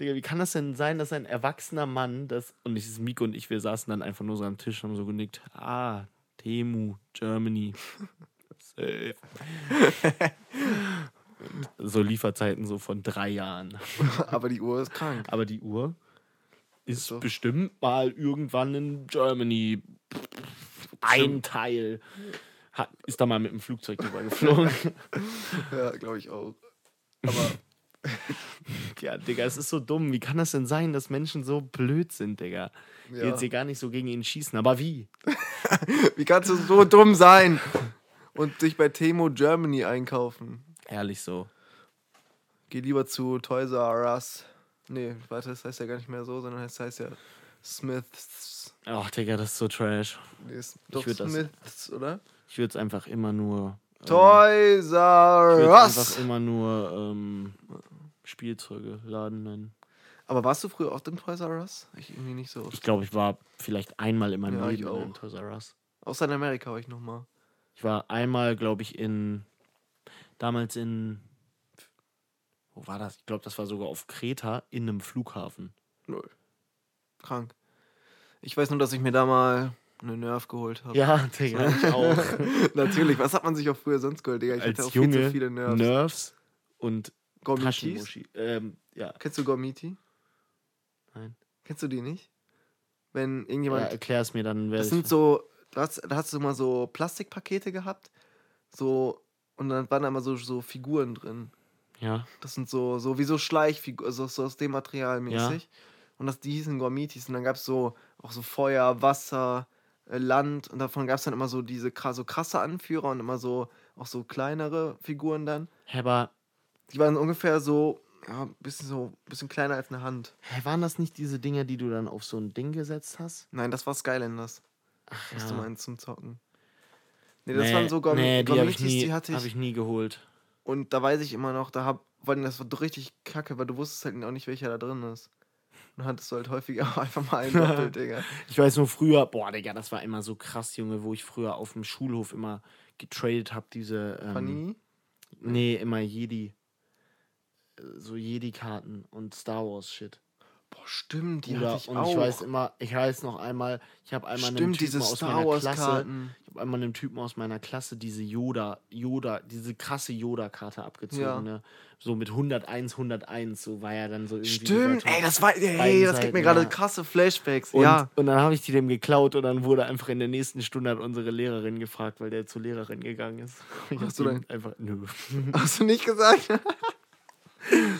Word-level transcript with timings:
Digga, 0.00 0.14
wie 0.14 0.22
kann 0.22 0.40
das 0.40 0.52
denn 0.52 0.74
sein, 0.74 0.98
dass 0.98 1.12
ein 1.12 1.24
erwachsener 1.24 1.86
Mann 1.86 2.26
das. 2.26 2.52
Und 2.64 2.74
ich, 2.76 2.98
Miko 2.98 3.22
und 3.22 3.36
ich, 3.36 3.48
wir 3.48 3.60
saßen 3.60 3.90
dann 3.90 4.02
einfach 4.02 4.24
nur 4.24 4.36
so 4.36 4.44
am 4.44 4.58
Tisch 4.58 4.82
und 4.82 4.90
haben 4.90 4.96
so 4.96 5.06
genickt. 5.06 5.40
Ah, 5.52 6.06
Temu, 6.38 6.96
Germany. 7.12 7.74
Safe. 8.58 9.14
So 11.78 12.02
Lieferzeiten 12.02 12.66
so 12.66 12.78
von 12.78 13.02
drei 13.02 13.28
Jahren. 13.28 13.78
aber 14.26 14.48
die 14.48 14.60
Uhr 14.60 14.82
ist 14.82 14.92
krank. 14.92 15.26
Aber 15.30 15.46
die 15.46 15.60
Uhr 15.60 15.94
ist 16.84 17.06
so. 17.06 17.20
bestimmt 17.20 17.80
mal 17.80 18.10
irgendwann 18.10 18.74
in 18.74 19.06
Germany 19.06 19.82
ein 21.00 21.42
Teil. 21.42 22.00
Hat, 22.72 22.88
ist 23.06 23.20
da 23.20 23.26
mal 23.26 23.38
mit 23.38 23.52
dem 23.52 23.60
Flugzeug 23.60 23.98
drüber 23.98 24.22
geflogen. 24.22 24.70
Ja, 25.72 25.90
glaube 25.90 26.18
ich 26.18 26.30
auch. 26.30 26.54
Aber 27.22 27.50
ja, 29.00 29.18
Digga, 29.18 29.44
es 29.44 29.56
ist 29.56 29.68
so 29.68 29.80
dumm. 29.80 30.12
Wie 30.12 30.20
kann 30.20 30.38
das 30.38 30.52
denn 30.52 30.66
sein, 30.66 30.92
dass 30.92 31.10
Menschen 31.10 31.44
so 31.44 31.60
blöd 31.60 32.12
sind, 32.12 32.40
Digga? 32.40 32.70
Ja. 33.12 33.26
Jetzt 33.26 33.40
hier 33.40 33.48
gar 33.48 33.64
nicht 33.64 33.78
so 33.78 33.90
gegen 33.90 34.08
ihn 34.08 34.24
schießen. 34.24 34.58
Aber 34.58 34.78
wie? 34.78 35.08
wie 36.16 36.24
kannst 36.24 36.50
du 36.50 36.56
so 36.56 36.84
dumm 36.84 37.14
sein 37.14 37.60
und 38.34 38.60
dich 38.62 38.76
bei 38.76 38.88
Temo 38.88 39.30
Germany 39.30 39.84
einkaufen? 39.84 40.64
Ehrlich 40.88 41.20
so. 41.22 41.48
Geh 42.70 42.80
lieber 42.80 43.06
zu 43.06 43.38
Toys 43.38 43.70
R 43.72 44.12
Us. 44.14 44.44
Nee, 44.88 45.14
warte, 45.28 45.50
das 45.50 45.64
heißt 45.64 45.80
ja 45.80 45.86
gar 45.86 45.96
nicht 45.96 46.08
mehr 46.08 46.24
so, 46.24 46.40
sondern 46.40 46.62
das 46.62 46.78
heißt 46.80 47.00
ja 47.00 47.08
Smiths. 47.62 48.74
Ach, 48.84 49.10
Digga, 49.10 49.36
das 49.36 49.52
ist 49.52 49.58
so 49.58 49.68
trash. 49.68 50.18
Nee, 50.46 50.54
ist 50.56 50.78
doch 50.90 51.06
würd 51.06 51.20
das- 51.20 51.30
Smiths, 51.30 51.92
oder? 51.92 52.20
Ich 52.48 52.58
würde 52.58 52.70
es 52.70 52.76
einfach 52.76 53.06
immer 53.06 53.32
nur. 53.32 53.78
Ähm, 54.00 54.06
Toys 54.06 54.86
ich 54.86 54.92
R 54.92 55.56
würde 55.56 55.68
Us! 55.70 55.98
einfach 55.98 56.18
immer 56.18 56.40
nur 56.40 56.92
ähm, 56.92 57.54
Spielzeuge 58.24 58.98
laden 59.04 59.42
nennen. 59.44 59.74
Aber 60.26 60.42
warst 60.44 60.64
du 60.64 60.68
früher 60.68 60.92
oft 60.92 61.06
im 61.08 61.16
Toys 61.16 61.40
R 61.40 61.60
Us? 61.60 61.88
Ich 61.96 62.10
irgendwie 62.10 62.34
nicht 62.34 62.50
so. 62.50 62.68
Ich 62.72 62.80
glaube, 62.80 63.04
ich 63.04 63.14
war 63.14 63.38
vielleicht 63.58 63.98
einmal 64.00 64.32
in 64.32 64.40
meinem 64.40 64.58
Ja, 64.58 64.70
ich 64.70 64.80
Leben 64.80 65.02
in. 65.02 65.14
Toys 65.14 65.34
R 65.34 65.52
Us. 65.52 65.74
Außer 66.04 66.24
in 66.24 66.32
Amerika 66.32 66.70
war 66.72 66.78
ich 66.78 66.88
nochmal. 66.88 67.24
Ich 67.76 67.84
war 67.84 68.10
einmal, 68.10 68.56
glaube 68.56 68.82
ich, 68.82 68.98
in. 68.98 69.44
Damals 70.42 70.74
in. 70.74 71.20
Wo 72.74 72.84
war 72.88 72.98
das? 72.98 73.14
Ich 73.18 73.26
glaube, 73.26 73.44
das 73.44 73.56
war 73.58 73.66
sogar 73.66 73.86
auf 73.86 74.08
Kreta 74.08 74.64
in 74.70 74.88
einem 74.88 74.98
Flughafen. 74.98 75.72
Null. 76.08 76.28
Krank. 77.22 77.54
Ich 78.40 78.56
weiß 78.56 78.70
nur, 78.70 78.80
dass 78.80 78.92
ich 78.92 78.98
mir 78.98 79.12
da 79.12 79.24
mal 79.24 79.72
eine 80.00 80.16
Nerf 80.16 80.48
geholt 80.48 80.84
habe. 80.84 80.98
Ja, 80.98 81.28
Digga, 81.38 81.68
ich 81.68 81.84
auch. 81.94 82.16
Natürlich, 82.74 83.20
was 83.20 83.34
hat 83.34 83.44
man 83.44 83.54
sich 83.54 83.70
auch 83.70 83.76
früher 83.76 84.00
sonst 84.00 84.24
geholt, 84.24 84.42
Digga? 84.42 84.56
Ich 84.56 84.62
hatte 84.62 84.70
Als 84.70 84.80
auch 84.80 84.90
viel 84.90 85.02
Junge 85.02 85.26
zu 85.26 85.30
viele 85.30 85.48
Nerfs. 85.48 85.76
Nerfs 85.76 86.34
und? 86.78 87.12
Taschenmuschi. 87.44 88.26
Ähm, 88.34 88.76
ja. 88.96 89.14
Kennst 89.20 89.38
du 89.38 89.44
Gormiti? 89.44 89.96
Nein. 91.14 91.36
Kennst 91.62 91.84
du 91.84 91.86
die 91.86 92.02
nicht? 92.02 92.32
Wenn 93.12 93.42
ja 93.42 93.48
irgendjemand. 93.50 93.92
Erklär 93.92 94.20
es 94.20 94.34
mir 94.34 94.42
dann. 94.42 94.72
wer 94.72 94.78
das 94.78 94.88
sind 94.88 95.06
so. 95.06 95.48
Da 95.70 95.82
hast, 95.82 96.02
da 96.04 96.16
hast 96.16 96.32
du 96.32 96.40
mal 96.40 96.54
so 96.54 96.88
Plastikpakete 96.88 97.70
gehabt. 97.70 98.10
So. 98.74 99.21
Und 99.56 99.68
dann 99.68 99.90
waren 99.90 100.02
da 100.02 100.08
immer 100.08 100.20
so, 100.20 100.36
so 100.36 100.60
Figuren 100.60 101.14
drin. 101.14 101.50
Ja. 102.00 102.26
Das 102.40 102.54
sind 102.54 102.68
so, 102.68 102.98
so 102.98 103.18
wie 103.18 103.24
so 103.24 103.38
Schleichfiguren, 103.38 104.08
also 104.10 104.26
so 104.26 104.44
aus 104.44 104.56
dem 104.56 104.72
Material 104.72 105.20
mäßig. 105.20 105.68
Und 106.18 106.26
das, 106.26 106.40
die 106.40 106.52
hießen 106.52 106.78
Gormitis. 106.78 107.28
Und 107.28 107.34
dann 107.34 107.44
gab 107.44 107.56
es 107.56 107.64
so 107.64 107.94
auch 108.18 108.32
so 108.32 108.42
Feuer, 108.42 109.02
Wasser, 109.02 109.66
äh, 110.06 110.18
Land. 110.18 110.68
Und 110.68 110.78
davon 110.78 111.06
gab 111.06 111.16
es 111.16 111.24
dann 111.24 111.34
immer 111.34 111.48
so 111.48 111.62
diese 111.62 111.92
so 112.12 112.24
krasse 112.24 112.60
Anführer 112.60 113.10
und 113.10 113.20
immer 113.20 113.38
so 113.38 113.68
auch 113.96 114.06
so 114.06 114.24
kleinere 114.24 114.96
Figuren 115.02 115.46
dann. 115.46 115.68
Hä, 115.84 115.98
aber 116.00 116.30
Die 116.92 116.98
waren 116.98 117.16
ungefähr 117.16 117.60
so, 117.60 118.00
ja, 118.28 118.42
ein 118.44 118.54
bisschen 118.60 118.88
so, 118.88 119.12
bisschen 119.26 119.48
kleiner 119.48 119.74
als 119.74 119.90
eine 119.90 120.02
Hand. 120.02 120.34
hä, 120.40 120.60
waren 120.64 120.80
das 120.80 120.98
nicht 120.98 121.18
diese 121.18 121.38
Dinger, 121.38 121.64
die 121.64 121.76
du 121.76 121.90
dann 121.90 122.08
auf 122.08 122.24
so 122.24 122.38
ein 122.38 122.52
Ding 122.54 122.72
gesetzt 122.72 123.18
hast? 123.18 123.48
Nein, 123.52 123.70
das 123.70 123.86
war 123.86 123.94
Skylanders, 123.94 124.62
Ach, 125.10 125.34
was 125.34 125.42
ja. 125.44 125.48
du 125.50 125.54
meinst 125.56 125.82
zum 125.84 125.98
Zocken. 125.98 126.38
Nee, 127.44 127.54
das 127.54 127.66
nee, 127.68 127.74
waren 127.74 127.88
so 127.88 128.00
Gorm 128.00 128.16
nee, 128.16 128.42
die 128.44 128.52
habe 128.52 128.70
ich, 128.70 128.76
Gormitis, 128.76 128.82
nie- 128.84 129.04
die 129.06 129.12
hatte 129.12 129.32
hab 129.34 129.40
ich. 129.40 129.46
ich 129.48 129.54
nie 129.54 129.72
geholt. 129.72 130.20
Und 130.64 130.92
da 130.92 131.02
weiß 131.02 131.20
ich 131.20 131.32
immer 131.32 131.52
noch, 131.52 131.70
da 131.70 131.84
hab, 131.84 132.04
weil 132.20 132.40
das 132.42 132.60
war 132.60 132.80
richtig 132.80 133.12
kacke, 133.24 133.58
weil 133.58 133.66
du 133.66 133.76
wusstest 133.76 134.04
halt 134.04 134.22
auch 134.24 134.30
nicht, 134.30 134.46
welcher 134.46 134.68
da 134.68 134.78
drin 134.78 135.02
ist. 135.02 135.28
Und 135.96 136.04
hattest 136.04 136.30
du 136.30 136.36
halt 136.36 136.48
häufiger 136.48 136.84
auch 136.86 136.96
einfach 136.98 137.30
mal 137.32 137.38
einen 137.38 137.52
doppelt, 137.54 137.96
Digga. 137.96 138.24
Ich 138.48 138.58
weiß 138.58 138.76
nur 138.76 138.86
früher, 138.86 139.26
boah, 139.26 139.50
Digga, 139.50 139.72
das 139.74 139.90
war 139.90 140.02
immer 140.02 140.22
so 140.22 140.36
krass, 140.36 140.76
Junge, 140.76 141.02
wo 141.02 141.12
ich 141.12 141.24
früher 141.24 141.56
auf 141.56 141.72
dem 141.72 141.82
Schulhof 141.84 142.32
immer 142.32 142.62
getradet 142.98 143.52
habe, 143.52 143.66
diese. 143.72 144.20
Ähm, 144.22 144.34
Panini? 144.34 144.76
Nee, 145.40 145.74
immer 145.76 145.98
Jedi. 145.98 146.54
Äh, 147.78 147.82
So 147.96 148.14
Jedi-Karten 148.16 149.04
und 149.10 149.34
Star 149.34 149.64
Wars-Shit. 149.64 150.20
Boah, 150.72 150.80
stimmt, 150.86 151.46
die 151.46 151.52
Bruder, 151.54 151.72
hatte 151.72 151.82
ich 151.82 151.88
und 151.88 151.96
auch. 151.98 152.10
ich 152.10 152.16
weiß 152.16 152.42
immer, 152.42 152.72
ich 152.78 152.94
weiß 152.94 153.22
noch 153.24 153.38
einmal, 153.38 153.80
ich 154.06 154.14
habe 154.14 154.26
einmal 154.26 154.48
einem 154.48 154.56
stimmt, 154.56 154.78
Typen 154.78 154.90
diese 154.90 155.00
aus 155.00 155.16
Star 155.16 155.34
meiner 155.34 155.46
Wars 155.46 155.62
Klasse, 155.62 155.80
Karten. 155.82 156.30
ich 156.42 156.50
habe 156.50 156.60
einmal 156.62 156.82
einem 156.82 156.92
Typen 156.94 157.18
aus 157.18 157.36
meiner 157.36 157.58
Klasse 157.58 157.96
diese 157.96 158.22
Yoda, 158.22 158.78
Yoda, 158.90 159.40
diese 159.40 159.74
krasse 159.74 160.12
Yoda-Karte 160.12 160.82
abgezogen, 160.82 161.22
Ja. 161.22 161.40
ne? 161.40 161.62
So 161.98 162.16
mit 162.16 162.30
101, 162.30 162.94
101, 162.94 163.62
so 163.62 163.80
war 163.80 163.94
ja 163.94 164.08
dann 164.08 164.26
so 164.26 164.34
irgendwie. 164.34 164.50
Stimmt, 164.50 165.06
ey, 165.06 165.22
das 165.22 165.40
war, 165.40 165.52
hey, 165.52 165.76
beiden 165.78 166.02
das 166.04 166.18
gibt 166.18 166.32
mir 166.32 166.42
gerade 166.42 166.62
ja. 166.62 166.66
krasse 166.66 167.04
Flashbacks. 167.04 167.72
Und, 167.72 167.82
ja. 167.82 168.10
und 168.16 168.26
dann 168.26 168.40
habe 168.40 168.54
ich 168.54 168.62
die 168.62 168.72
dem 168.72 168.88
geklaut 168.88 169.36
und 169.36 169.44
dann 169.44 169.62
wurde 169.62 169.84
einfach 169.84 170.08
in 170.08 170.18
der 170.18 170.26
nächsten 170.26 170.62
Stunde 170.62 170.90
hat 170.90 170.98
unsere 170.98 171.30
Lehrerin 171.30 171.78
gefragt, 171.78 172.20
weil 172.20 172.30
der 172.30 172.46
zur 172.46 172.62
Lehrerin 172.62 172.98
gegangen 173.00 173.38
ist. 173.40 173.54
Ich 173.90 174.00
Hast 174.00 174.18
du 174.18 174.28
ihm 174.28 174.44
einfach, 174.48 174.72
nö. 174.78 175.04
Hast 175.52 175.78
du 175.78 175.84
nicht 175.84 176.04
gesagt? 176.04 176.48